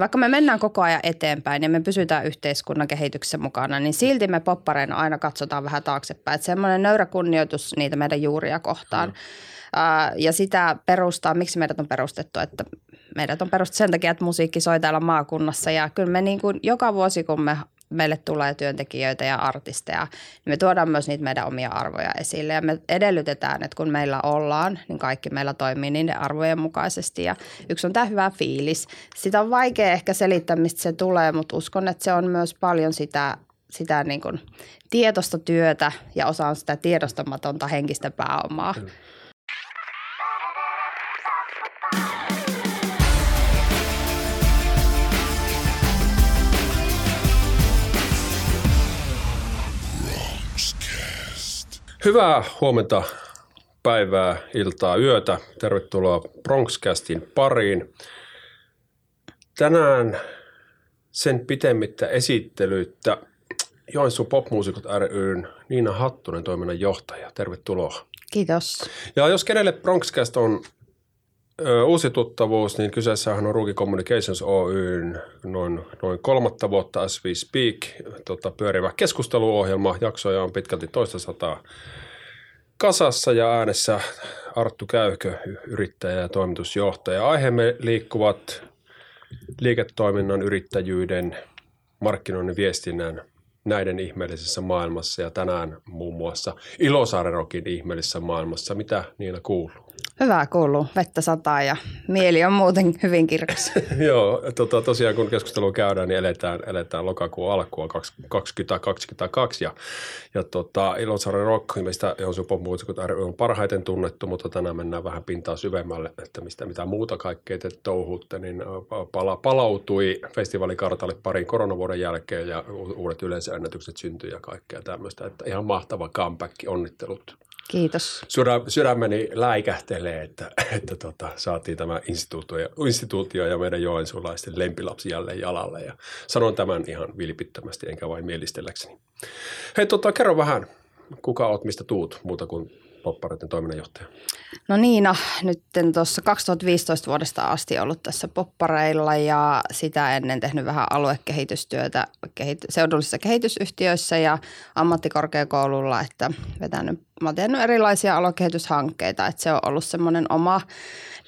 vaikka 0.00 0.18
me 0.18 0.28
mennään 0.28 0.58
koko 0.58 0.82
ajan 0.82 1.00
eteenpäin 1.02 1.62
ja 1.62 1.68
me 1.68 1.80
pysytään 1.80 2.26
yhteiskunnan 2.26 2.88
kehityksessä 2.88 3.38
mukana, 3.38 3.80
niin 3.80 3.94
silti 3.94 4.28
me 4.28 4.40
poppareina 4.40 4.96
aina 4.96 5.18
katsotaan 5.18 5.64
vähän 5.64 5.82
taaksepäin. 5.82 6.34
Että 6.34 6.44
semmoinen 6.44 6.82
nöyrä 6.82 7.06
kunnioitus 7.06 7.76
niitä 7.76 7.96
meidän 7.96 8.22
juuria 8.22 8.58
kohtaan. 8.58 9.08
Mm. 9.08 9.14
Ja 10.16 10.32
sitä 10.32 10.76
perustaa, 10.86 11.34
miksi 11.34 11.58
meidät 11.58 11.80
on 11.80 11.88
perustettu, 11.88 12.40
että 12.40 12.64
meidät 13.16 13.42
on 13.42 13.50
perustettu 13.50 13.78
sen 13.78 13.90
takia, 13.90 14.10
että 14.10 14.24
musiikki 14.24 14.60
soi 14.60 14.80
täällä 14.80 15.00
maakunnassa 15.00 15.70
ja 15.70 15.90
kyllä 15.90 16.10
me 16.10 16.20
niin 16.20 16.40
kuin 16.40 16.60
joka 16.62 16.94
vuosi, 16.94 17.24
kun 17.24 17.40
me 17.40 17.56
meille 17.90 18.16
tulee 18.16 18.54
työntekijöitä 18.54 19.24
ja 19.24 19.36
artisteja, 19.36 20.06
niin 20.10 20.52
me 20.52 20.56
tuodaan 20.56 20.90
myös 20.90 21.08
niitä 21.08 21.24
meidän 21.24 21.46
omia 21.46 21.68
arvoja 21.68 22.12
esille 22.20 22.52
ja 22.52 22.60
me 22.60 22.78
edellytetään, 22.88 23.62
että 23.62 23.76
kun 23.76 23.90
meillä 23.90 24.20
ollaan, 24.22 24.78
niin 24.88 24.98
kaikki 24.98 25.30
meillä 25.30 25.54
toimii 25.54 25.90
niiden 25.90 26.18
arvojen 26.18 26.58
mukaisesti 26.58 27.24
ja 27.24 27.36
yksi 27.68 27.86
on 27.86 27.92
tämä 27.92 28.06
hyvä 28.06 28.30
fiilis. 28.30 28.86
Sitä 29.16 29.40
on 29.40 29.50
vaikea 29.50 29.92
ehkä 29.92 30.14
selittää, 30.14 30.56
mistä 30.56 30.82
se 30.82 30.92
tulee, 30.92 31.32
mutta 31.32 31.56
uskon, 31.56 31.88
että 31.88 32.04
se 32.04 32.12
on 32.12 32.26
myös 32.26 32.54
paljon 32.54 32.92
sitä 32.92 33.36
sitä 33.70 34.04
niin 34.04 34.20
kuin 34.20 34.40
tietoista 34.90 35.38
työtä 35.38 35.92
ja 36.14 36.26
osa 36.26 36.48
on 36.48 36.56
sitä 36.56 36.76
tiedostamatonta 36.76 37.66
henkistä 37.66 38.10
pääomaa. 38.10 38.74
Kyllä. 38.74 38.90
Hyvää 52.04 52.44
huomenta, 52.60 53.02
päivää, 53.82 54.36
iltaa, 54.54 54.96
yötä. 54.96 55.38
Tervetuloa 55.58 56.20
Bronxcastin 56.42 57.22
pariin. 57.34 57.94
Tänään 59.58 60.20
sen 61.12 61.46
pitemmittä 61.46 62.08
esittelyitä 62.08 63.18
Joensuun 63.94 64.28
popmuusikot 64.28 64.84
ryn 65.10 65.48
Niina 65.68 65.92
Hattunen, 65.92 66.44
toiminnan 66.44 66.80
johtaja. 66.80 67.30
Tervetuloa. 67.34 68.06
Kiitos. 68.32 68.90
Ja 69.16 69.28
jos 69.28 69.44
kenelle 69.44 69.72
Bronxcast 69.72 70.36
on 70.36 70.62
uusi 71.86 72.10
tuttavuus, 72.10 72.78
niin 72.78 72.90
kyseessähän 72.90 73.46
on 73.46 73.54
Ruki 73.54 73.74
Communications 73.74 74.42
Oyn 74.42 75.22
noin, 75.44 75.80
noin 76.02 76.18
kolmatta 76.22 76.70
vuotta 76.70 77.02
as 77.02 77.24
we 77.24 77.34
speak 77.34 77.76
tota, 78.24 78.50
pyörivä 78.50 78.92
keskusteluohjelma. 78.96 79.96
Jaksoja 80.00 80.42
on 80.42 80.52
pitkälti 80.52 80.86
toista 80.86 81.18
sataa 81.18 81.62
kasassa 82.78 83.32
ja 83.32 83.52
äänessä 83.52 84.00
Arttu 84.56 84.86
Käykö, 84.86 85.38
yrittäjä 85.66 86.20
ja 86.20 86.28
toimitusjohtaja. 86.28 87.28
Aiheemme 87.28 87.76
liikkuvat 87.78 88.62
liiketoiminnan, 89.60 90.42
yrittäjyyden, 90.42 91.36
markkinoinnin, 92.00 92.56
viestinnän 92.56 93.22
näiden 93.64 93.98
ihmeellisessä 93.98 94.60
maailmassa 94.60 95.22
ja 95.22 95.30
tänään 95.30 95.76
muun 95.86 96.14
muassa 96.14 96.54
Ilosaarerokin 96.78 97.66
ihmeellisessä 97.66 98.20
maailmassa. 98.20 98.74
Mitä 98.74 99.04
Niina 99.18 99.40
kuuluu? 99.42 99.89
Hyvää 100.20 100.46
kuuluu. 100.46 100.86
Vettä 100.96 101.20
sataa 101.20 101.62
ja 101.62 101.76
mieli 102.08 102.44
on 102.44 102.52
muuten 102.52 102.94
hyvin 103.02 103.26
kirkas. 103.26 103.72
Joo, 104.08 104.42
tota, 104.54 104.82
tosiaan 104.82 105.14
kun 105.14 105.30
keskustelu 105.30 105.72
käydään, 105.72 106.08
niin 106.08 106.18
eletään, 106.18 106.60
eletään 106.66 107.06
lokakuun 107.06 107.52
alkua 107.52 107.88
2022. 108.28 109.64
Ja, 109.64 109.74
ja 110.34 110.42
tota, 110.42 110.96
Ilosaaren 110.96 111.44
Rock, 111.46 111.76
mistä 111.76 112.14
Jonsu 112.18 112.44
Popmuusikot 112.44 112.98
on 112.98 113.34
parhaiten 113.34 113.82
tunnettu, 113.82 114.26
mutta 114.26 114.48
tänään 114.48 114.76
mennään 114.76 115.04
vähän 115.04 115.24
pintaa 115.24 115.56
syvemmälle, 115.56 116.12
että 116.22 116.40
mistä 116.40 116.66
mitä 116.66 116.84
muuta 116.84 117.16
kaikkea 117.16 117.58
te 117.58 117.68
touhutte, 117.82 118.38
niin 118.38 118.62
pala, 119.12 119.36
palautui 119.36 120.20
festivaalikartalle 120.34 121.16
parin 121.22 121.46
koronavuoden 121.46 122.00
jälkeen 122.00 122.48
ja 122.48 122.64
uudet 122.96 123.22
yleisöennätykset 123.22 123.96
syntyi 123.96 124.30
ja 124.30 124.40
kaikkea 124.40 124.82
tämmöistä. 124.82 125.26
Että 125.26 125.44
ihan 125.48 125.64
mahtava 125.64 126.08
comeback, 126.08 126.54
onnittelut 126.66 127.36
Kiitos. 127.70 128.22
Sydä, 128.28 128.60
sydämeni 128.68 129.28
läikähtelee, 129.32 130.22
että, 130.22 130.50
että 130.76 130.96
tota, 130.96 131.28
saatiin 131.36 131.76
tämä 131.76 132.00
instituutio, 132.08 132.68
instituutio 132.86 133.46
ja 133.46 133.58
meidän 133.58 133.82
joensuulaisten 133.82 134.58
lempilapsi 134.58 135.08
jälleen 135.08 135.40
jalalle. 135.40 135.80
Ja 135.80 135.96
sanon 136.26 136.54
tämän 136.54 136.84
ihan 136.88 137.18
vilpittömästi, 137.18 137.88
enkä 137.88 138.08
vain 138.08 138.26
mielistelläkseni. 138.26 138.98
Hei, 139.76 139.86
tota, 139.86 140.12
kerro 140.12 140.36
vähän, 140.36 140.66
kuka 141.22 141.46
oot, 141.46 141.64
mistä 141.64 141.84
tuut, 141.84 142.20
muuta 142.22 142.46
kuin 142.46 142.72
poppareiden 143.02 143.48
toiminnanjohtaja? 143.48 144.06
No 144.68 144.76
Niina, 144.76 145.14
nyt 145.42 145.62
tuossa 145.94 146.22
2015 146.22 147.06
vuodesta 147.06 147.42
asti 147.42 147.78
ollut 147.78 148.02
tässä 148.02 148.28
poppareilla 148.28 149.16
ja 149.16 149.62
sitä 149.72 150.16
ennen 150.16 150.40
tehnyt 150.40 150.64
vähän 150.64 150.86
aluekehitystyötä 150.90 152.06
seudullisissa 152.68 153.18
kehitysyhtiöissä 153.18 154.18
ja 154.18 154.38
ammattikorkeakoululla, 154.74 156.00
että 156.00 156.30
vetänyt, 156.60 157.00
mä 157.22 157.28
oon 157.28 157.34
tehnyt 157.34 157.60
erilaisia 157.60 158.16
aluekehityshankkeita, 158.16 159.26
että 159.26 159.42
se 159.42 159.52
on 159.52 159.60
ollut 159.66 159.84
semmoinen 159.84 160.26
oma 160.28 160.60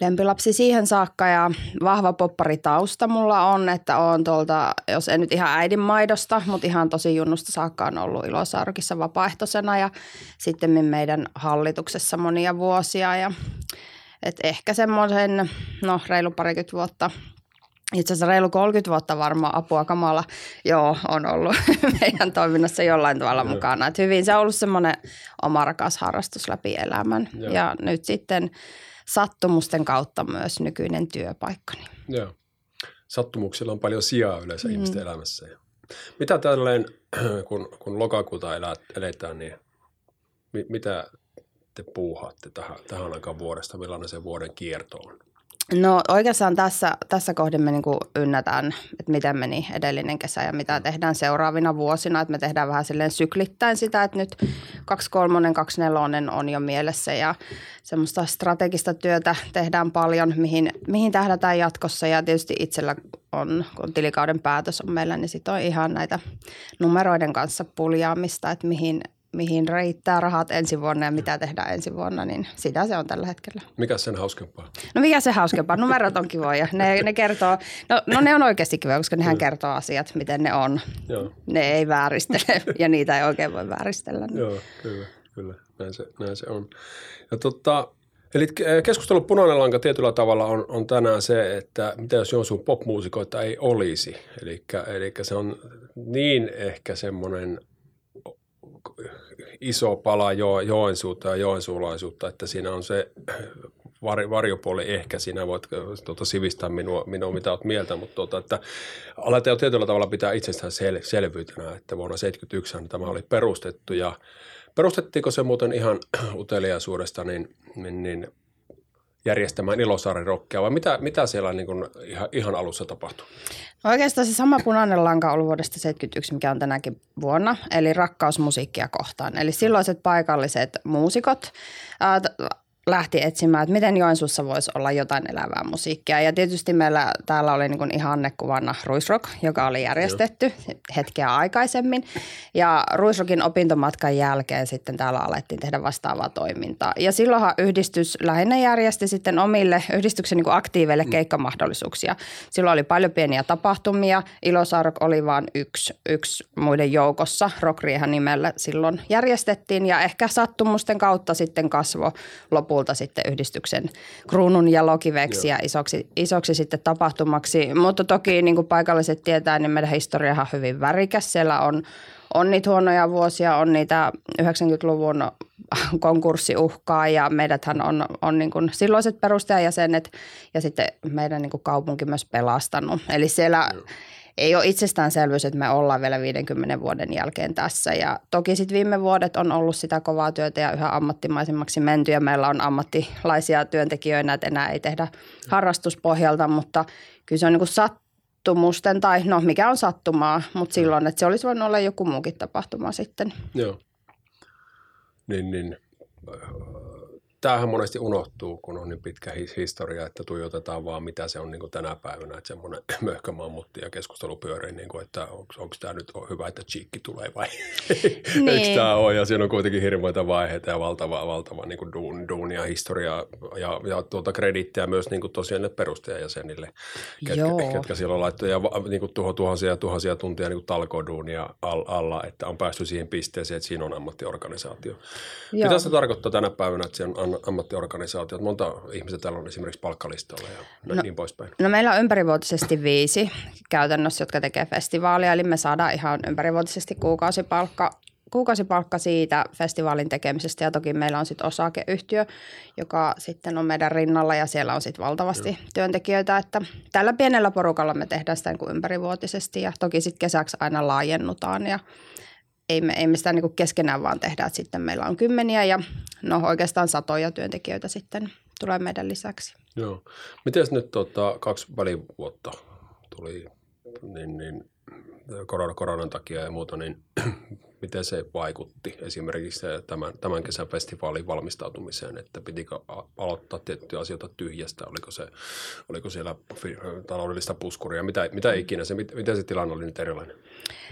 lempilapsi 0.00 0.52
siihen 0.52 0.86
saakka 0.86 1.26
ja 1.26 1.50
vahva 1.82 2.12
popparitausta 2.12 3.08
mulla 3.08 3.40
on, 3.40 3.68
että 3.68 3.98
on 3.98 4.24
tuolta, 4.24 4.74
jos 4.88 5.08
en 5.08 5.20
nyt 5.20 5.32
ihan 5.32 5.48
äidin 5.58 5.80
maidosta, 5.80 6.42
mutta 6.46 6.66
ihan 6.66 6.88
tosi 6.88 7.16
junnusta 7.16 7.52
saakka 7.52 7.84
on 7.84 7.98
ollut 7.98 8.24
Ilosaarukissa 8.24 8.98
vapaaehtoisena 8.98 9.78
ja 9.78 9.90
sitten 10.38 10.84
meidän 10.84 11.26
hallituksessa 11.34 12.16
monia 12.16 12.56
vuosia 12.56 13.16
ja 13.16 13.32
et 14.22 14.36
ehkä 14.42 14.74
semmoisen, 14.74 15.50
no 15.82 16.00
reilu 16.08 16.30
parikymmentä 16.30 16.72
vuotta 16.72 17.10
itse 17.94 18.12
asiassa 18.12 18.26
reilu 18.26 18.50
30 18.50 18.90
vuotta 18.90 19.18
varmaan 19.18 19.54
apua 19.54 19.84
kamala, 19.84 20.24
joo, 20.64 20.96
on 21.08 21.26
ollut 21.26 21.56
meidän 22.00 22.32
toiminnassa 22.32 22.82
jollain 22.82 23.18
tavalla 23.18 23.44
mukana. 23.44 23.86
Et 23.86 23.98
hyvin 23.98 24.24
se 24.24 24.34
on 24.34 24.40
ollut 24.40 24.54
semmoinen 24.54 24.94
oma 25.42 25.64
rakas 25.64 25.98
harrastus 25.98 26.48
läpi 26.48 26.74
elämän. 26.78 27.28
Joo. 27.38 27.52
Ja 27.52 27.74
nyt 27.80 28.04
sitten 28.04 28.50
sattumusten 29.08 29.84
kautta 29.84 30.24
myös 30.24 30.60
nykyinen 30.60 31.08
työpaikkani. 31.08 31.84
Joo. 32.08 32.32
Sattumuksilla 33.08 33.72
on 33.72 33.80
paljon 33.80 34.02
sijaa 34.02 34.40
yleensä 34.40 34.68
mm. 34.68 34.74
ihmisten 34.74 35.02
elämässä. 35.02 35.46
Mitä 36.18 36.38
tälleen, 36.38 36.84
kun, 37.48 37.68
kun 37.78 37.98
lokakuuta 37.98 38.56
eletään, 38.96 39.38
niin 39.38 39.54
mi, 40.52 40.66
mitä 40.68 41.10
te 41.74 41.84
puuhaatte 41.94 42.50
tähän, 42.50 42.76
tähän 42.88 43.12
aikaan 43.12 43.38
vuodesta? 43.38 43.78
Millainen 43.78 44.08
se 44.08 44.24
vuoden 44.24 44.54
kierto 44.54 44.96
on? 44.96 45.18
No 45.74 46.00
oikeastaan 46.08 46.56
tässä, 46.56 46.96
tässä 47.08 47.34
kohdin 47.34 47.62
me 47.62 47.70
niin 47.70 47.82
ynnätään, 48.16 48.74
että 49.00 49.12
miten 49.12 49.38
meni 49.38 49.66
edellinen 49.72 50.18
kesä 50.18 50.42
ja 50.42 50.52
mitä 50.52 50.80
tehdään 50.80 51.14
seuraavina 51.14 51.76
vuosina. 51.76 52.20
Että 52.20 52.32
me 52.32 52.38
tehdään 52.38 52.68
vähän 52.68 52.84
silleen 52.84 53.10
syklittäin 53.10 53.76
sitä, 53.76 54.02
että 54.02 54.18
nyt 54.18 54.36
23, 54.84 55.52
24 55.52 56.32
on 56.32 56.48
jo 56.48 56.60
mielessä 56.60 57.14
ja 57.14 57.34
semmoista 57.82 58.26
strategista 58.26 58.94
työtä 58.94 59.34
tehdään 59.52 59.90
paljon, 59.90 60.34
mihin, 60.36 60.72
mihin 60.88 61.12
tähdätään 61.12 61.58
jatkossa. 61.58 62.06
Ja 62.06 62.22
tietysti 62.22 62.54
itsellä 62.58 62.96
on, 63.32 63.64
kun 63.76 63.92
tilikauden 63.92 64.40
päätös 64.40 64.80
on 64.80 64.92
meillä, 64.92 65.16
niin 65.16 65.28
sitten 65.28 65.54
on 65.54 65.60
ihan 65.60 65.94
näitä 65.94 66.18
numeroiden 66.80 67.32
kanssa 67.32 67.64
puljaamista, 67.64 68.50
että 68.50 68.66
mihin, 68.66 69.00
mihin 69.32 69.68
riittää 69.68 70.20
rahat 70.20 70.50
ensi 70.50 70.80
vuonna 70.80 71.06
ja 71.06 71.12
mitä 71.12 71.38
tehdään 71.38 71.74
ensi 71.74 71.94
vuonna, 71.94 72.24
niin 72.24 72.46
sitä 72.56 72.86
se 72.86 72.96
on 72.96 73.06
tällä 73.06 73.26
hetkellä. 73.26 73.62
Mikä 73.76 73.98
sen 73.98 74.14
hauskempaa? 74.14 74.72
No 74.94 75.00
mikä 75.00 75.20
se 75.20 75.30
hauskempaa? 75.30 75.76
Numerot 75.76 76.16
on 76.16 76.28
kivoja. 76.28 76.68
Ne, 76.72 77.02
ne 77.02 77.12
kertoo, 77.22 77.58
no, 77.88 78.02
no 78.06 78.20
ne 78.20 78.34
on 78.34 78.42
oikeasti 78.42 78.78
kivoja, 78.78 78.98
koska 78.98 79.16
nehän 79.16 79.38
kertoo 79.38 79.70
asiat, 79.70 80.14
miten 80.14 80.42
ne 80.42 80.54
on. 80.54 80.80
Joo. 81.08 81.32
Ne 81.46 81.72
ei 81.72 81.88
vääristele 81.88 82.62
ja 82.78 82.88
niitä 82.88 83.18
ei 83.18 83.24
oikein 83.24 83.52
voi 83.52 83.68
vääristellä. 83.68 84.26
Niin. 84.26 84.38
Joo, 84.38 84.58
kyllä, 84.82 85.06
kyllä. 85.34 85.54
Näin 85.78 85.94
se, 85.94 86.06
näin 86.20 86.36
se 86.36 86.46
on. 86.46 86.68
Ja 87.30 87.36
tota, 87.36 87.88
Eli 88.34 88.46
keskustelun 88.82 89.24
punainen 89.24 89.58
lanka 89.58 89.78
tietyllä 89.78 90.12
tavalla 90.12 90.44
on, 90.44 90.64
on 90.68 90.86
tänään 90.86 91.22
se, 91.22 91.56
että 91.56 91.94
mitä 91.96 92.16
jos 92.16 92.32
Joensuun 92.32 92.64
popmuusikoita 92.64 93.42
ei 93.42 93.56
olisi. 93.58 94.16
Eli, 94.42 94.64
eli 94.86 95.12
se 95.22 95.34
on 95.34 95.56
niin 95.94 96.50
ehkä 96.54 96.96
semmoinen 96.96 97.60
iso 99.60 99.96
pala 99.96 100.32
jo, 100.32 100.60
Joensuutta 100.60 101.28
ja 101.28 101.36
joensuulaisuutta, 101.36 102.28
että 102.28 102.46
siinä 102.46 102.72
on 102.72 102.82
se 102.82 103.10
var, 104.02 104.30
varjopuoli 104.30 104.94
ehkä, 104.94 105.18
sinä 105.18 105.46
voit 105.46 105.62
tuota, 106.04 106.24
sivistää 106.24 106.68
minua, 106.68 107.04
minua 107.06 107.32
mitä 107.32 107.50
olet 107.50 107.64
mieltä, 107.64 107.96
mutta 107.96 108.14
tuota, 108.14 108.38
että 108.38 108.60
aletaan 109.16 109.52
jo 109.52 109.56
tietyllä 109.56 109.86
tavalla 109.86 110.06
pitää 110.06 110.32
itsestään 110.32 110.72
sel, 110.72 110.98
selvyytenä, 111.02 111.76
että 111.76 111.96
vuonna 111.96 112.16
1971 112.16 112.88
tämä 112.88 113.06
oli 113.06 113.22
perustettu 113.22 113.94
ja 113.94 114.18
perustettiinko 114.74 115.30
se 115.30 115.42
muuten 115.42 115.72
ihan 115.72 116.00
uteliaisuudesta 116.42 117.24
niin, 117.24 117.54
niin, 117.76 118.02
niin 118.02 118.28
järjestämään 119.24 119.80
Ilosaaren 119.80 120.26
rokkia 120.26 120.62
vai 120.62 120.70
mitä, 120.70 120.98
mitä 121.00 121.26
siellä 121.26 121.52
niin 121.52 121.66
kuin 121.66 121.84
ihan, 122.04 122.28
ihan 122.32 122.54
alussa 122.54 122.84
tapahtui? 122.84 123.26
No 123.84 123.90
oikeastaan 123.90 124.26
se 124.26 124.34
sama 124.34 124.58
punainen 124.64 125.04
lanka 125.04 125.26
on 125.26 125.34
ollut 125.34 125.46
vuodesta 125.46 125.74
1971, 125.74 126.34
mikä 126.34 126.50
on 126.50 126.58
tänäkin 126.58 127.00
vuonna, 127.20 127.56
eli 127.70 127.92
rakkaus 127.92 128.38
musiikkia 128.38 128.88
kohtaan. 128.88 129.38
Eli 129.38 129.52
silloiset 129.52 130.02
paikalliset 130.02 130.78
muusikot, 130.84 131.52
lähti 132.86 133.22
etsimään, 133.22 133.62
että 133.62 133.72
miten 133.72 133.96
Joensuussa 133.96 134.46
voisi 134.46 134.70
olla 134.74 134.92
jotain 134.92 135.30
elävää 135.30 135.64
musiikkia. 135.64 136.20
Ja 136.20 136.32
tietysti 136.32 136.72
meillä 136.72 137.12
täällä 137.26 137.52
oli 137.52 137.68
niin 137.68 137.94
ihannekuvana 137.94 138.74
Ruisrock, 138.84 139.28
joka 139.42 139.66
oli 139.66 139.82
järjestetty 139.82 140.46
Joo. 140.46 140.78
hetkeä 140.96 141.36
aikaisemmin. 141.36 142.04
Ja 142.54 142.84
Ruisrockin 142.94 143.42
opintomatkan 143.42 144.16
jälkeen 144.16 144.66
sitten 144.66 144.96
täällä 144.96 145.18
alettiin 145.18 145.60
tehdä 145.60 145.82
vastaavaa 145.82 146.28
toimintaa. 146.28 146.92
Ja 146.98 147.12
silloinhan 147.12 147.54
yhdistys 147.58 148.18
lähinnä 148.22 148.58
järjesti 148.58 149.08
sitten 149.08 149.38
omille 149.38 149.82
yhdistyksen 149.92 150.36
niin 150.36 150.52
aktiiveille 150.52 151.04
mm. 151.04 151.10
keikkamahdollisuuksia. 151.10 152.16
Silloin 152.50 152.72
oli 152.72 152.82
paljon 152.82 153.12
pieniä 153.12 153.42
tapahtumia. 153.42 154.22
Ilosark 154.42 154.94
oli 155.02 155.24
vain 155.24 155.46
yksi, 155.54 155.94
yksi 156.08 156.44
muiden 156.56 156.92
joukossa. 156.92 157.50
Rockriehan 157.60 158.10
nimellä 158.10 158.52
silloin 158.56 159.00
järjestettiin 159.08 159.86
ja 159.86 160.00
ehkä 160.00 160.28
sattumusten 160.28 160.98
kautta 160.98 161.34
sitten 161.34 161.70
kasvo 161.70 162.12
lopulta 162.72 162.94
sitten 162.94 163.24
yhdistyksen 163.32 163.90
kruunun 164.28 164.68
ja 164.68 164.86
lokiveksi 164.86 165.48
ja 165.48 165.58
isoksi, 165.62 166.06
isoksi 166.16 166.54
sitten 166.54 166.80
tapahtumaksi. 166.80 167.74
Mutta 167.74 168.04
toki 168.04 168.42
niin 168.42 168.54
kuin 168.54 168.66
paikalliset 168.66 169.22
tietää, 169.22 169.58
niin 169.58 169.70
meidän 169.70 169.90
historiahan 169.90 170.46
on 170.46 170.58
hyvin 170.58 170.80
värikäs. 170.80 171.32
Siellä 171.32 171.60
on, 171.60 171.82
on 172.34 172.50
niitä 172.50 172.70
huonoja 172.70 173.10
vuosia, 173.10 173.56
on 173.56 173.72
niitä 173.72 174.12
90-luvun 174.42 175.24
konkurssiuhkaa 176.00 177.08
ja 177.08 177.30
meidäthän 177.30 177.82
on, 177.82 178.06
on 178.22 178.38
niin 178.38 178.50
kuin 178.50 178.70
silloiset 178.72 179.20
perustajajäsenet 179.20 180.10
ja 180.54 180.60
sitten 180.60 180.86
meidän 181.10 181.42
niin 181.42 181.50
kuin 181.50 181.62
kaupunki 181.62 182.04
myös 182.04 182.24
pelastanut. 182.24 183.00
Eli 183.08 183.28
siellä 183.28 183.70
Joo 183.74 183.82
ei 184.38 184.54
ole 184.54 184.66
itsestäänselvyys, 184.66 185.44
että 185.44 185.58
me 185.58 185.70
ollaan 185.70 186.00
vielä 186.00 186.20
50 186.20 186.80
vuoden 186.80 187.12
jälkeen 187.12 187.54
tässä. 187.54 187.94
Ja 187.94 188.20
toki 188.30 188.56
sitten 188.56 188.74
viime 188.74 189.00
vuodet 189.00 189.36
on 189.36 189.52
ollut 189.52 189.76
sitä 189.76 190.00
kovaa 190.00 190.32
työtä 190.32 190.60
ja 190.60 190.72
yhä 190.72 190.88
ammattimaisemmaksi 190.96 191.80
menty 191.80 192.12
ja 192.12 192.20
meillä 192.20 192.48
on 192.48 192.60
ammattilaisia 192.60 193.64
työntekijöitä, 193.64 194.32
että 194.32 194.46
enää 194.46 194.68
ei 194.68 194.80
tehdä 194.80 195.08
harrastuspohjalta, 195.48 196.48
mutta 196.48 196.84
kyllä 197.26 197.40
se 197.40 197.46
on 197.46 197.52
niin 197.52 197.66
sattumusten 197.66 199.00
tai 199.00 199.22
no 199.24 199.40
mikä 199.40 199.70
on 199.70 199.76
sattumaa, 199.76 200.42
mutta 200.54 200.74
silloin, 200.74 201.06
että 201.06 201.18
se 201.18 201.26
olisi 201.26 201.46
voinut 201.46 201.66
olla 201.66 201.78
joku 201.78 202.04
muukin 202.04 202.38
tapahtuma 202.38 202.92
sitten. 202.92 203.32
Joo. 203.54 203.78
Niin, 205.26 205.50
niin 205.50 205.76
tämähän 207.42 207.68
monesti 207.68 207.98
unohtuu, 207.98 208.56
kun 208.56 208.78
on 208.78 208.88
niin 208.88 209.02
pitkä 209.02 209.32
historia, 209.56 210.06
että 210.06 210.22
tuijotetaan 210.26 210.84
vaan 210.84 211.02
mitä 211.02 211.28
se 211.28 211.40
on 211.40 211.50
niin 211.50 211.60
kuin 211.60 211.70
tänä 211.70 211.96
päivänä, 211.96 212.38
että 212.38 212.48
semmoinen 212.48 212.82
möhkömammutti 213.00 213.80
ja 213.80 213.90
keskustelu 213.90 214.36
pyörii, 214.36 214.72
niin 214.72 214.88
kuin, 214.88 215.04
että 215.04 215.26
onko 215.58 215.74
tämä 215.80 215.92
nyt 215.92 216.12
hyvä, 216.30 216.48
että 216.48 216.62
chiikki 216.62 217.00
tulee 217.02 217.32
vai 217.34 217.46
niin. 218.34 218.48
eikö 218.48 218.74
tämä 218.74 218.94
ole, 218.94 219.14
ja 219.14 219.24
siinä 219.24 219.44
on 219.44 219.50
kuitenkin 219.50 219.82
hirveitä 219.82 220.26
vaiheita 220.26 220.70
ja 220.70 220.80
valtava, 220.80 221.26
valtava 221.26 221.66
niin 221.66 221.78
kuin 221.78 221.92
duun, 221.92 222.28
duunia, 222.28 222.62
historiaa 222.62 223.24
ja, 223.56 223.80
ja 223.84 224.02
tuota 224.02 224.32
krediittiä 224.32 224.86
myös 224.86 225.10
niin 225.10 225.20
kuin 225.20 225.32
tosiaan 225.32 225.62
ne 225.62 225.68
perustajajäsenille, 225.68 226.72
ketkä, 227.26 227.72
ketkä 227.72 227.94
siellä 227.94 228.14
on 228.14 228.20
laittu 228.20 228.46
ja 228.46 228.60
niin 228.88 229.00
kuin 229.00 229.14
tuho, 229.14 229.32
tuhansia 229.32 229.68
ja 229.68 229.76
tuhansia 229.76 230.16
tuntia 230.16 230.48
niin 230.48 230.64
talkoduunia 230.64 231.50
alla, 231.86 232.22
että 232.26 232.46
on 232.46 232.58
päästy 232.58 232.86
siihen 232.86 233.08
pisteeseen, 233.08 233.56
että 233.56 233.68
siinä 233.68 233.84
on 233.84 233.94
ammattiorganisaatio. 233.94 234.92
Joo. 235.52 235.68
Mitä 235.68 235.78
se 235.78 235.90
tarkoittaa 235.90 236.32
tänä 236.32 236.50
päivänä, 236.50 236.84
että 236.84 236.96
siellä 236.96 237.14
on 237.22 237.31
ammattiorganisaatiot? 237.46 238.40
Monta 238.40 238.72
ihmistä 238.92 239.18
täällä 239.18 239.38
on 239.38 239.46
esimerkiksi 239.46 239.80
palkkalistalla 239.80 240.48
ja 240.48 240.94
no, 240.94 241.02
niin 241.02 241.16
poispäin? 241.16 241.50
No 241.58 241.68
meillä 241.68 241.92
on 241.92 242.00
ympärivuotisesti 242.00 242.82
viisi 242.82 243.30
käytännössä, 243.70 244.22
jotka 244.22 244.40
tekee 244.40 244.66
festivaalia, 244.66 245.32
eli 245.32 245.44
me 245.44 245.56
saadaan 245.56 245.94
ihan 245.94 246.20
ympärivuotisesti 246.28 246.94
kuukausipalkka 246.94 247.90
kuukausipalkka 248.32 248.98
siitä 248.98 249.44
festivaalin 249.52 250.08
tekemisestä 250.08 250.64
ja 250.64 250.70
toki 250.70 250.92
meillä 250.92 251.18
on 251.18 251.26
sitten 251.26 251.46
osakeyhtiö, 251.46 252.26
joka 252.76 253.14
sitten 253.18 253.58
on 253.58 253.66
meidän 253.66 253.92
rinnalla 253.92 254.34
ja 254.34 254.46
siellä 254.46 254.74
on 254.74 254.82
sitten 254.82 255.04
valtavasti 255.04 255.48
Joo. 255.48 255.58
työntekijöitä, 255.74 256.36
että 256.38 256.60
tällä 256.92 257.12
pienellä 257.12 257.50
porukalla 257.50 257.94
me 257.94 258.06
tehdään 258.06 258.36
sitä 258.36 258.50
niin 258.50 258.58
kuin 258.58 258.70
ympärivuotisesti 258.70 259.62
ja 259.62 259.72
toki 259.80 260.00
sitten 260.00 260.18
kesäksi 260.18 260.56
aina 260.60 260.86
laajennutaan 260.86 261.66
ja 261.66 261.78
ei 262.68 262.80
me, 262.80 262.92
ei 262.92 263.06
me 263.06 263.16
sitä 263.16 263.32
niin 263.32 263.52
keskenään 263.52 264.02
vaan 264.02 264.20
tehdä, 264.20 264.46
että 264.46 264.56
sitten 264.56 264.80
meillä 264.80 265.06
on 265.06 265.16
kymmeniä 265.16 265.64
ja 265.64 265.80
no 266.22 266.40
oikeastaan 266.46 266.88
satoja 266.88 267.30
työntekijöitä 267.30 267.88
sitten 267.88 268.32
tulee 268.60 268.78
meidän 268.78 269.08
lisäksi. 269.08 269.54
Joo. 269.76 270.02
Miten 270.44 270.66
nyt 270.70 270.90
tota, 270.90 271.36
kaksi 271.40 271.66
välivuotta 271.76 272.50
tuli 273.16 273.46
niin, 274.02 274.36
niin, 274.36 274.70
korona, 275.46 275.74
koronan 275.74 276.10
takia 276.10 276.40
ja 276.40 276.50
muuta, 276.50 276.76
niin 276.76 277.02
miten 277.82 278.04
se 278.04 278.24
vaikutti 278.34 278.96
esimerkiksi 279.00 279.66
tämän, 279.86 280.12
tämän 280.20 280.42
kesän 280.42 280.68
festivaalin 280.68 281.26
valmistautumiseen, 281.26 282.18
että 282.18 282.40
pitikö 282.40 282.78
aloittaa 283.16 283.58
tiettyjä 283.58 284.00
asioita 284.00 284.28
tyhjästä, 284.36 284.84
oliko, 284.86 285.10
se, 285.10 285.26
oliko 285.88 286.10
siellä 286.10 286.34
taloudellista 287.06 287.54
puskuria, 287.54 288.02
mitä, 288.02 288.28
mitä 288.32 288.52
ikinä, 288.52 288.84
se, 288.84 288.94
miten 288.94 289.36
se 289.36 289.42
tilanne 289.42 289.74
oli 289.74 289.84
nyt 289.86 289.98
erilainen? 289.98 290.36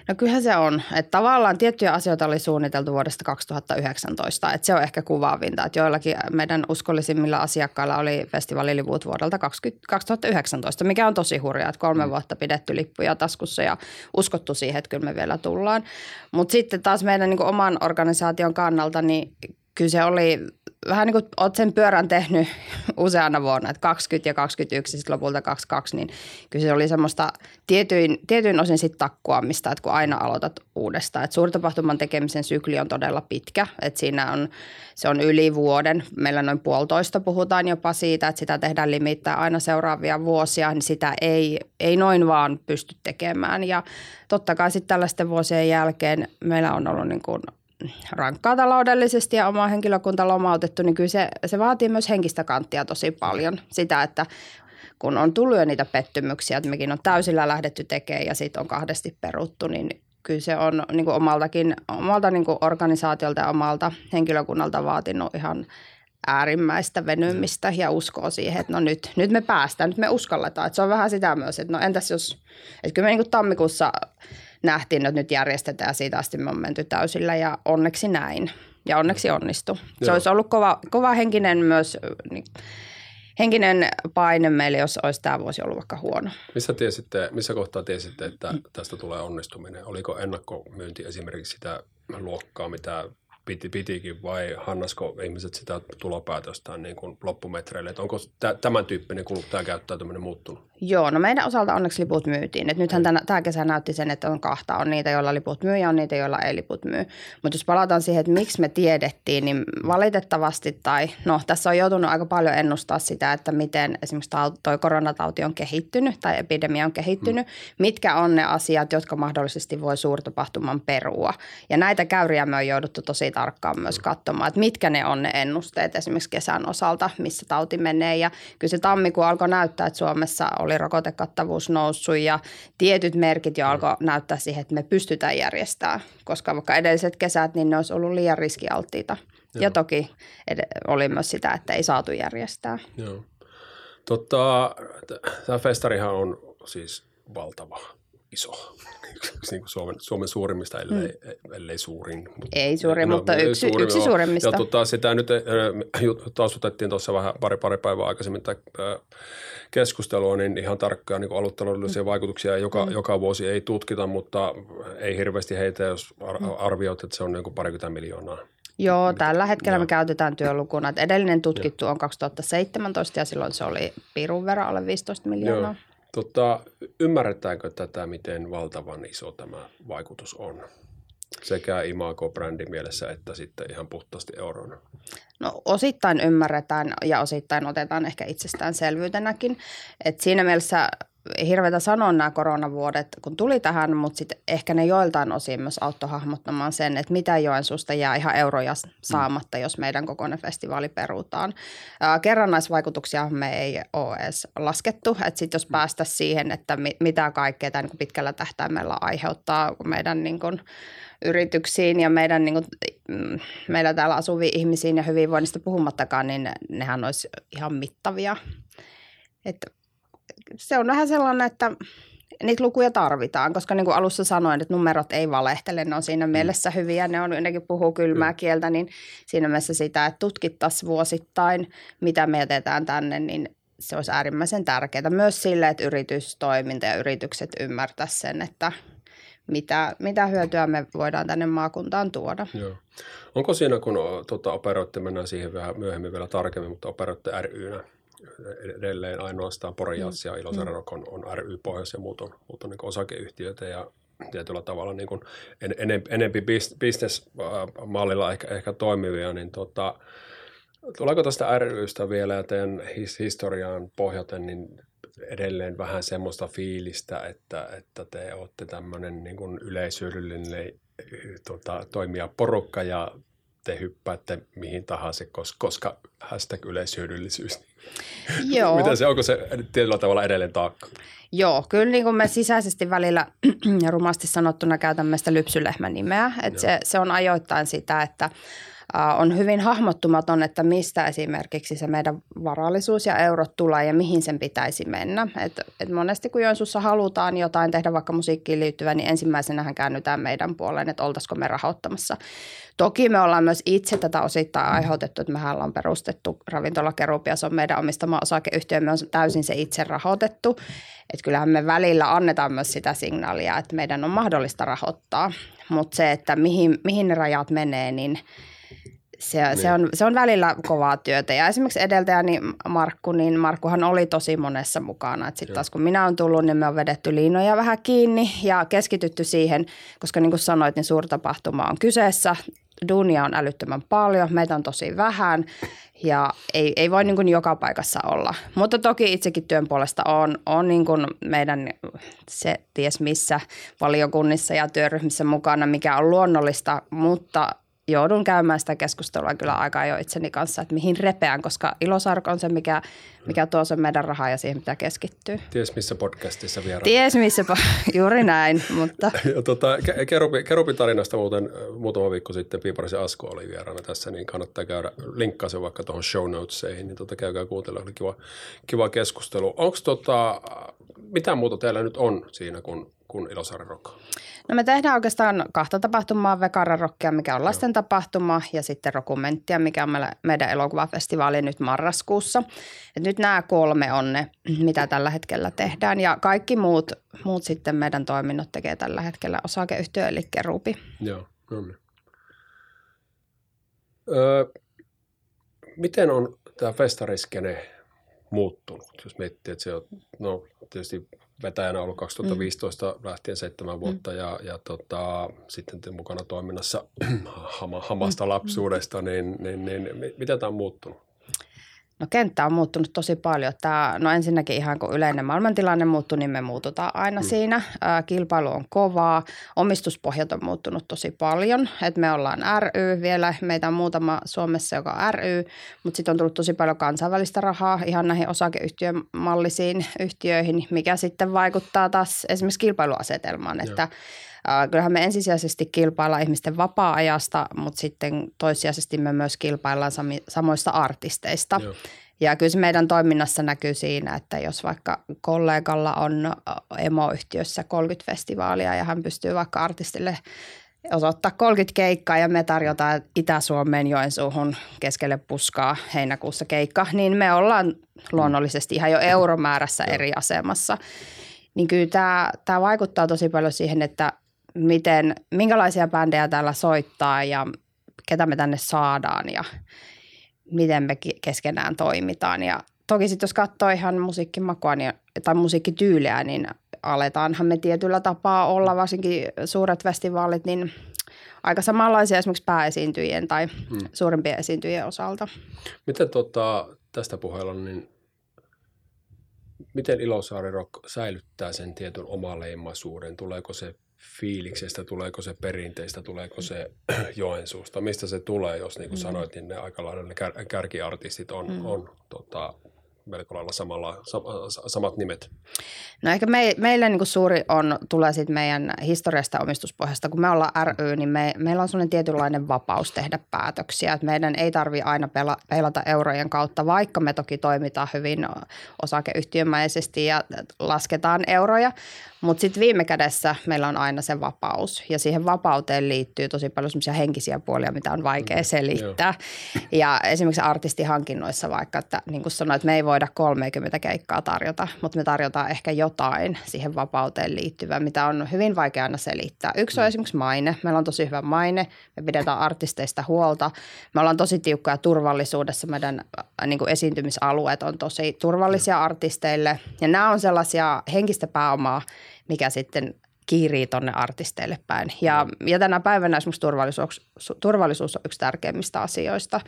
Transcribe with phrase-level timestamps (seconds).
[0.09, 4.83] No kyllähän se on, että tavallaan tiettyjä asioita oli suunniteltu vuodesta 2019, että se on
[4.83, 11.39] ehkä kuvaavinta, että joillakin meidän uskollisimmilla asiakkailla oli festivaaliliput vuodelta 20, 2019, mikä on tosi
[11.39, 12.11] hurjaa, että kolme mm.
[12.11, 13.77] vuotta pidetty lippuja taskussa ja
[14.17, 15.85] uskottu siihen, että kyllä me vielä tullaan.
[16.33, 19.37] Mutta sitten taas meidän niin oman organisaation kannalta, niin
[19.75, 20.39] kyllä se oli
[20.89, 22.49] vähän niin kuin olet sen pyörän tehnyt
[22.97, 26.09] useana vuonna, että 20 ja 21 sitten lopulta 22, niin
[26.51, 27.33] kyllä se oli semmoista
[27.67, 31.25] tietyin, tietyin osin sitten takkuamista, että kun aina aloitat uudestaan.
[31.25, 34.49] Että suurtapahtuman tekemisen sykli on todella pitkä, että siinä on,
[34.95, 36.03] se on yli vuoden.
[36.17, 41.15] Meillä noin puolitoista puhutaan jopa siitä, että sitä tehdään limittäin aina seuraavia vuosia, niin sitä
[41.21, 43.65] ei, ei noin vaan pysty tekemään.
[43.65, 43.83] Ja
[44.29, 47.43] totta kai sitten tällaisten vuosien jälkeen meillä on ollut niin kuin–
[48.13, 53.11] rankkaa taloudellisesti ja omaa henkilökunta lomautettu, niin kyllä se, se vaatii myös henkistä kanttia tosi
[53.11, 53.61] paljon.
[53.73, 54.27] Sitä, että
[54.99, 58.69] kun on tullut jo niitä pettymyksiä, että mekin on täysillä lähdetty tekemään ja sitten on
[58.69, 63.93] kahdesti peruttu, niin kyllä se on niin kuin omaltakin, omalta niin kuin organisaatiolta ja omalta
[64.13, 65.67] henkilökunnalta vaatinut ihan
[66.27, 70.67] äärimmäistä venymistä ja uskoa siihen, että no nyt, nyt me päästään, nyt me uskalletaan.
[70.67, 72.43] Että se on vähän sitä myös, että no entäs jos,
[72.83, 73.93] että kyllä me niin kuin tammikuussa–
[74.63, 78.51] nähtiin, että nyt järjestetään siitä asti me on menty täysillä ja onneksi näin.
[78.87, 79.77] Ja onneksi onnistui.
[79.77, 80.13] Se Joo.
[80.13, 81.99] olisi ollut kova, kova henkinen myös
[82.31, 82.45] niin,
[83.39, 86.31] henkinen paine meille, jos olisi tämä vuosi ollut vaikka huono.
[86.55, 89.87] Missä, tiesitte, missä kohtaa tiesitte, että tästä tulee onnistuminen?
[89.87, 91.83] Oliko ennakkomyynti esimerkiksi sitä
[92.19, 93.05] luokkaa, mitä
[93.51, 97.91] piti, pitikin vai hannasko ihmiset sitä tulopäätöstään niin kuin loppumetreille?
[97.91, 98.17] Että onko
[98.61, 100.71] tämän tyyppinen kuluttajakäyttäytyminen muuttunut?
[100.83, 102.71] Joo, no meidän osalta onneksi liput myytiin.
[102.71, 104.77] Et nythän tämä, tämä kesä näytti sen, että on kahta.
[104.77, 107.05] On niitä, joilla liput myy ja on niitä, joilla ei liput myy.
[107.43, 112.11] Mutta jos palataan siihen, että miksi me tiedettiin, niin valitettavasti tai no tässä on joutunut
[112.11, 114.31] aika paljon ennustaa sitä, että miten esimerkiksi
[114.63, 117.47] tuo koronatauti on kehittynyt tai epidemia on kehittynyt.
[117.47, 117.75] Hmm.
[117.79, 121.35] Mitkä on ne asiat, jotka mahdollisesti voi suurtapahtuman perua.
[121.71, 125.31] Ja näitä käyriä me on jouduttu tosi tarkkaan myös katsomaan, että mitkä ne on ne
[125.35, 128.17] ennusteet esimerkiksi kesän osalta, missä tauti menee.
[128.17, 132.39] Ja kyllä se tammikuu alkoi näyttää, että Suomessa oli rokotekattavuus noussut ja
[132.79, 137.71] tietyt merkit jo alkoi näyttää siihen, että me pystytään järjestämään, koska vaikka edelliset kesät, niin
[137.71, 139.17] ne olisi ollut liian riskialttiita.
[139.55, 139.63] Joo.
[139.63, 140.11] Ja toki
[140.49, 142.79] ed- oli myös sitä, että ei saatu järjestää.
[142.97, 143.25] Joo.
[144.05, 144.75] Tota,
[145.47, 147.05] tämä festarihan on siis
[147.35, 147.81] valtava,
[148.33, 148.75] iso.
[149.51, 151.55] niin kuin Suomen, Suomen suurimmista, ellei, mm.
[151.55, 152.29] ellei suurin.
[152.53, 154.49] Ei suurin, no, mutta yksi, suurin, yksi suurimmista.
[154.49, 155.29] Ja tota, sitä nyt
[156.35, 158.61] taustutettiin tuossa vähän pari, pari päivää aikaisemmin tätä
[159.71, 162.07] keskustelua, niin ihan tarkkaan niin aluttaloudellisia mm.
[162.07, 162.93] vaikutuksia joka, mm.
[162.93, 164.55] joka vuosi ei tutkita, mutta
[164.99, 166.51] ei hirveästi heitä, jos mm.
[166.59, 168.39] arvioit, että se on niin kuin parikymmentä miljoonaa.
[168.79, 170.93] Joo, tällä hetkellä me käytetään työlukuna.
[170.97, 175.75] Edellinen tutkittu on 2017 ja silloin se oli pirun verran alle 15 miljoonaa.
[175.85, 175.90] Joo.
[176.13, 176.61] Tota,
[177.01, 180.61] ymmärretäänkö tätä, miten valtavan iso tämä vaikutus on?
[181.43, 184.77] Sekä imago-brändin mielessä että sitten ihan puhtaasti eurona.
[185.41, 189.59] No osittain ymmärretään ja osittain otetaan ehkä itsestäänselvyytenäkin.
[190.05, 190.89] Et siinä mielessä
[191.47, 196.09] hirveätä sanoa nämä koronavuodet, kun tuli tähän, mutta sitten ehkä ne joiltain osin myös auttoi
[196.09, 199.63] hahmottamaan sen, että mitä Joensuusta jää ihan euroja saamatta, mm.
[199.63, 201.55] jos meidän kokoinen festivaali perutaan.
[202.23, 205.73] Kerrannaisvaikutuksia me ei ole edes laskettu, että sitten jos mm.
[205.73, 210.61] päästä siihen, että mitä kaikkea tämä niin pitkällä tähtäimellä aiheuttaa meidän niin kuin,
[211.25, 212.65] yrityksiin ja meidän, niin kuin,
[213.09, 218.37] mm, meillä täällä asuviin ihmisiin ja hyvinvoinnista puhumattakaan, niin nehän olisi ihan mittavia.
[219.45, 219.67] Että
[220.57, 221.73] se on vähän sellainen, että
[222.43, 226.27] niitä lukuja tarvitaan, koska niin kuin alussa sanoin, että numerot ei valehtele, ne on siinä
[226.27, 226.33] mm.
[226.33, 228.89] mielessä hyviä, ne on jotenkin puhuu kylmää kieltä, niin
[229.27, 233.49] siinä mielessä sitä, että tutkittaisiin vuosittain, mitä me jätetään tänne, niin
[233.81, 235.11] se olisi äärimmäisen tärkeää.
[235.11, 238.73] Myös sille, että yritystoiminta ja yritykset ymmärtää sen, että
[239.47, 242.47] mitä, mitä hyötyä me voidaan tänne maakuntaan tuoda.
[242.55, 242.77] Joo.
[243.35, 247.85] Onko siinä, kun tuota, operoitte, mennään siihen vähän myöhemmin vielä tarkemmin, mutta operoitte rynä,
[248.79, 253.65] edelleen ainoastaan Porias ja Ilosarenok on, on ry-pohjassa ja muut on, muut on niin osakeyhtiöitä
[253.65, 253.91] ja
[254.31, 255.21] tietyllä tavalla niin kuin
[255.61, 256.43] en, en, enempi
[256.79, 259.95] bisnesmallilla ehkä, ehkä toimivia, niin tota,
[260.97, 264.81] tuleeko tästä rystä vielä ja teidän his, historiaan pohjaten niin
[265.29, 270.73] edelleen vähän semmoista fiilistä, että, että te olette tämmöinen niin kuin yleisyydellinen
[271.47, 273.13] tota, toimija porukka ja
[273.65, 275.25] te hyppäätte mihin tahansa,
[275.59, 277.59] koska hashtag yleishyödyllisyys.
[278.57, 278.77] Joo.
[278.77, 280.87] Miten se, onko se tietyllä tavalla edelleen taakka?
[281.33, 283.27] Joo, kyllä niin kuin me sisäisesti välillä
[283.91, 286.33] rumasti sanottuna käytämme sitä lypsylehmän nimeä.
[286.43, 288.31] Että se, se on ajoittain sitä, että
[288.95, 294.39] on hyvin hahmottumaton, että mistä esimerkiksi se meidän varallisuus ja eurot tulee ja mihin sen
[294.39, 295.27] pitäisi mennä.
[295.45, 300.55] Et, et monesti kun Joensuussa halutaan jotain tehdä vaikka musiikkiin liittyvää, niin ensimmäisenähän käännytään meidän
[300.55, 302.17] puoleen, että oltaisiko me rahoittamassa.
[302.77, 307.47] Toki me ollaan myös itse tätä osittain aiheutettu, että mehän ollaan perustettu ravintola Kerupia, se
[307.47, 310.57] on meidän omistama osakeyhtiö, me on täysin se itse rahoitettu.
[311.13, 315.33] Että kyllähän me välillä annetaan myös sitä signaalia, että meidän on mahdollista rahoittaa,
[315.69, 318.19] mutta se, että mihin, mihin ne rajat menee, niin–
[319.21, 319.59] se, niin.
[319.59, 321.35] se, on, se on välillä kovaa työtä.
[321.35, 325.33] Ja esimerkiksi edeltäjäni Markku, niin Markkuhan oli tosi monessa mukana.
[325.35, 329.25] Sitten taas kun minä olen tullut, niin me on vedetty liinoja vähän kiinni ja keskitytty
[329.25, 329.67] siihen,
[330.01, 332.37] koska niin kuin sanoit, niin suurtapahtuma on kyseessä.
[332.89, 335.45] Duunia on älyttömän paljon, meitä on tosi vähän
[336.03, 338.35] ja ei, ei voi niin kuin joka paikassa olla.
[338.55, 341.69] Mutta toki itsekin työn puolesta on, on niin kuin meidän
[342.29, 343.41] se ties missä
[343.81, 347.51] valiokunnissa ja työryhmissä mukana, mikä on luonnollista, mutta
[347.91, 352.39] joudun käymään sitä keskustelua kyllä aika jo itseni kanssa, että mihin repeän, koska ilosark on
[352.39, 352.83] se, mikä,
[353.27, 355.41] mikä tuo sen meidän rahaa ja siihen mitä keskittyy.
[355.51, 356.83] Ties missä podcastissa vieraan.
[356.83, 357.45] Ties missä,
[357.95, 358.63] juuri näin.
[358.75, 359.11] Mutta.
[359.35, 364.27] ja tota, Kerupi, Kerupin tarinasta muuten muutama viikko sitten Piiparisen Asko oli vieraana tässä, niin
[364.27, 368.17] kannattaa käydä, linkkaa se vaikka tuohon show notesiin, niin tota, käykää kuuntelemaan, oli kiva,
[368.67, 369.55] kiva keskustelu.
[369.57, 370.41] Onko tota,
[371.11, 373.29] mitä muuta teillä nyt on siinä, kun, kun
[373.59, 373.91] Rock?
[374.51, 379.83] No me tehdään oikeastaan kahta tapahtumaa, Vekara-rockia, mikä on lasten tapahtuma, ja sitten Rokumenttia, mikä
[379.83, 379.91] on
[380.23, 382.43] meidän elokuvafestivaali nyt marraskuussa.
[382.97, 386.93] Et nyt nämä kolme on ne, mitä tällä hetkellä tehdään, ja kaikki muut,
[387.25, 390.77] muut sitten meidän toiminnot tekee tällä hetkellä osakeyhtiö, eli Kerupi.
[391.01, 391.77] Joo, no niin.
[394.09, 394.45] Öö,
[395.77, 397.71] miten on tämä festariskene
[398.31, 399.83] muuttunut, jos miettii, että se on
[400.19, 401.09] no, tietysti
[401.43, 403.09] vetäjänä ollut 2015 mm.
[403.09, 403.81] lähtien seitsemän mm.
[403.81, 404.17] vuotta mm.
[404.17, 406.85] ja, ja tota, sitten mukana toiminnassa
[407.81, 408.29] hamasta mm.
[408.29, 411.10] lapsuudesta, niin, niin, niin miten tämä on muuttunut?
[412.01, 413.53] No kenttä on muuttunut tosi paljon.
[413.61, 417.27] Tämä, no ensinnäkin ihan kun yleinen maailmantilanne muuttuu, niin me muututaan aina mm.
[417.27, 417.63] siinä.
[417.81, 419.25] Ää, kilpailu on kovaa,
[419.57, 421.69] omistuspohjat on muuttunut tosi paljon.
[421.83, 425.45] Et me ollaan ry vielä, meitä on muutama Suomessa, joka on ry,
[425.85, 431.89] mutta sitten on tullut tosi paljon kansainvälistä rahaa ihan näihin osakeyhtiömallisiin yhtiöihin, mikä sitten vaikuttaa
[431.89, 433.89] taas esimerkiksi kilpailuasetelmaan, Joo.
[434.49, 439.93] Että Kyllähän me ensisijaisesti kilpaillaan ihmisten vapaa-ajasta, mutta sitten toissijaisesti me myös kilpaillaan
[440.29, 441.61] samoista artisteista.
[441.63, 441.75] Joo.
[442.21, 446.33] Ja kyllä se meidän toiminnassa näkyy siinä, että jos vaikka kollegalla on
[446.79, 450.19] emoyhtiössä 30 festivaalia ja hän pystyy vaikka artistille
[450.93, 457.75] osoittaa 30 keikkaa ja me tarjotaan Itä-Suomeen Joensuuhun keskelle puskaa heinäkuussa keikka, niin me ollaan
[458.13, 460.79] luonnollisesti ihan jo euromäärässä eri asemassa.
[461.55, 464.13] Niin kyllä tämä, tämä vaikuttaa tosi paljon siihen, että
[464.55, 467.47] miten, minkälaisia bändejä täällä soittaa ja
[468.09, 469.45] ketä me tänne saadaan ja
[470.51, 472.43] miten me keskenään toimitaan.
[472.43, 474.93] Ja toki sitten jos katsoo ihan musiikkimakua niin,
[475.25, 476.47] tai musiikkityyliä, niin
[476.83, 480.73] aletaanhan me tietyllä tapaa olla, varsinkin suuret festivaalit, niin
[481.43, 483.79] aika samanlaisia esimerkiksi pääesiintyjien tai hmm.
[483.93, 485.29] suurimpien esiintyjien osalta.
[485.87, 487.89] Miten tota, tästä puheella, niin
[489.75, 493.17] miten Ilosaari Rock säilyttää sen tietyn omaleimaisuuden?
[493.17, 493.75] Tuleeko se
[494.21, 496.71] fiiliksestä, tuleeko se perinteistä, tuleeko se
[497.17, 499.03] Joensuusta, mistä se tulee, jos niin kuin mm.
[499.03, 501.67] sanoit, niin ne aika lailla ne kär, kärkiartistit on, mm.
[501.67, 502.55] on tota,
[503.07, 504.03] melko lailla samalla,
[504.67, 505.31] samat nimet.
[506.03, 510.09] No ehkä me, meille niin kuin suuri on, tulee sitten meidän historiasta omistuspohjasta.
[510.09, 513.93] Kun me ollaan ry, niin me, meillä on sellainen tietynlainen vapaus tehdä päätöksiä.
[513.93, 518.27] Et meidän ei tarvi aina pela, pelata eurojen kautta, vaikka me toki toimitaan hyvin
[518.83, 520.25] osakeyhtiömäisesti ja
[520.59, 521.73] lasketaan euroja.
[522.21, 526.71] Mutta sitten viime kädessä meillä on aina se vapaus ja siihen vapauteen liittyy tosi paljon
[526.71, 529.15] semmoisia henkisiä puolia, mitä on vaikea mm, selittää.
[529.55, 529.65] Joo.
[529.73, 534.99] Ja esimerkiksi artistihankinnoissa vaikka, että niin kuin sanoit, me ei voida 30 keikkaa tarjota, mutta
[534.99, 539.53] me tarjotaan ehkä jotain siihen vapauteen liittyvää, mitä on hyvin vaikea aina selittää.
[539.57, 539.89] Yksi on mm.
[539.89, 540.57] esimerkiksi maine.
[540.63, 541.67] Meillä on tosi hyvä maine.
[541.97, 543.51] Me pidetään artisteista huolta.
[543.95, 545.67] Me ollaan tosi tiukkoja turvallisuudessa.
[545.67, 548.83] Meidän äh, niin kuin esiintymisalueet on tosi turvallisia mm.
[548.83, 549.61] artisteille.
[549.81, 551.83] Ja nämä on sellaisia henkistä pääomaa,
[552.29, 552.95] mikä sitten
[553.27, 554.93] kiirii tuonne artisteille päin.
[555.01, 559.41] Ja, ja tänä päivänä esimerkiksi turvallisuus, turvallisuus on yksi tärkeimmistä asioista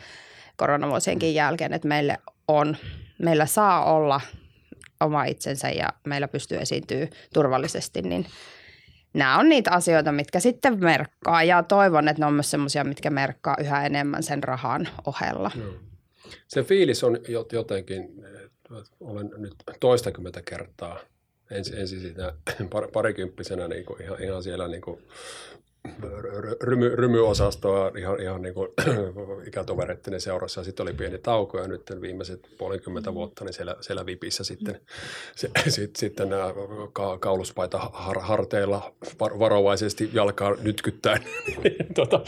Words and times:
koronavuosienkin 0.57 1.35
jälkeen, 1.35 1.73
että 1.73 1.87
meille 1.87 2.17
on, 2.47 2.77
meillä 3.17 3.45
saa 3.45 3.93
olla 3.93 4.21
oma 4.99 5.23
itsensä 5.25 5.69
ja 5.69 5.89
meillä 6.07 6.27
pystyy 6.27 6.57
esiintyä 6.57 7.07
turvallisesti, 7.33 8.01
niin 8.01 8.25
nämä 9.13 9.37
on 9.37 9.49
niitä 9.49 9.71
asioita, 9.71 10.11
mitkä 10.11 10.39
sitten 10.39 10.83
merkkaa 10.83 11.43
ja 11.43 11.63
toivon, 11.63 12.07
että 12.07 12.21
ne 12.21 12.25
on 12.25 12.33
myös 12.33 12.51
sellaisia, 12.51 12.83
mitkä 12.83 13.09
merkkaa 13.09 13.55
yhä 13.59 13.85
enemmän 13.85 14.23
sen 14.23 14.43
rahan 14.43 14.87
ohella. 15.05 15.51
Se 16.47 16.63
fiilis 16.63 17.03
on 17.03 17.17
jotenkin, 17.51 18.25
olen 18.99 19.29
nyt 19.37 19.55
toistakymmentä 19.79 20.41
kertaa 20.41 20.99
ensin, 21.51 21.77
ensin 21.77 22.01
siitä 22.01 22.33
parikymppisenä 22.93 23.67
niin 23.67 23.85
kuin 23.85 24.01
ihan, 24.01 24.23
ihan 24.23 24.43
siellä 24.43 24.67
niin 24.67 24.81
kuin 24.81 25.01
rymy, 26.61 26.95
rymyosastoa 26.95 27.91
ihan, 27.97 28.21
ihan 28.21 28.41
niin 28.41 28.53
kuin 28.53 28.69
ikätovereittinen 29.47 30.21
seurassa 30.21 30.59
ja 30.59 30.65
sitten 30.65 30.83
oli 30.83 30.93
pieni 30.93 31.17
tauko 31.17 31.59
ja 31.59 31.67
nyt 31.67 31.81
viimeiset 32.01 32.49
puolenkymmentä 32.57 33.09
mm. 33.09 33.15
vuotta 33.15 33.45
niin 33.45 33.53
siellä, 33.53 33.75
siellä 33.81 34.05
Vipissä 34.05 34.43
sitten, 34.43 34.81
se, 35.35 35.49
sit, 35.67 35.95
sitten 35.95 36.29
nämä 36.29 36.53
ka, 36.93 37.17
kauluspaita 37.17 37.77
har, 37.77 38.19
harteilla 38.19 38.93
var, 39.19 39.39
varovaisesti 39.39 40.09
jalkaa 40.13 40.55
nytkyttäen, 40.61 41.21
niin, 41.63 41.93
tota, 41.95 42.21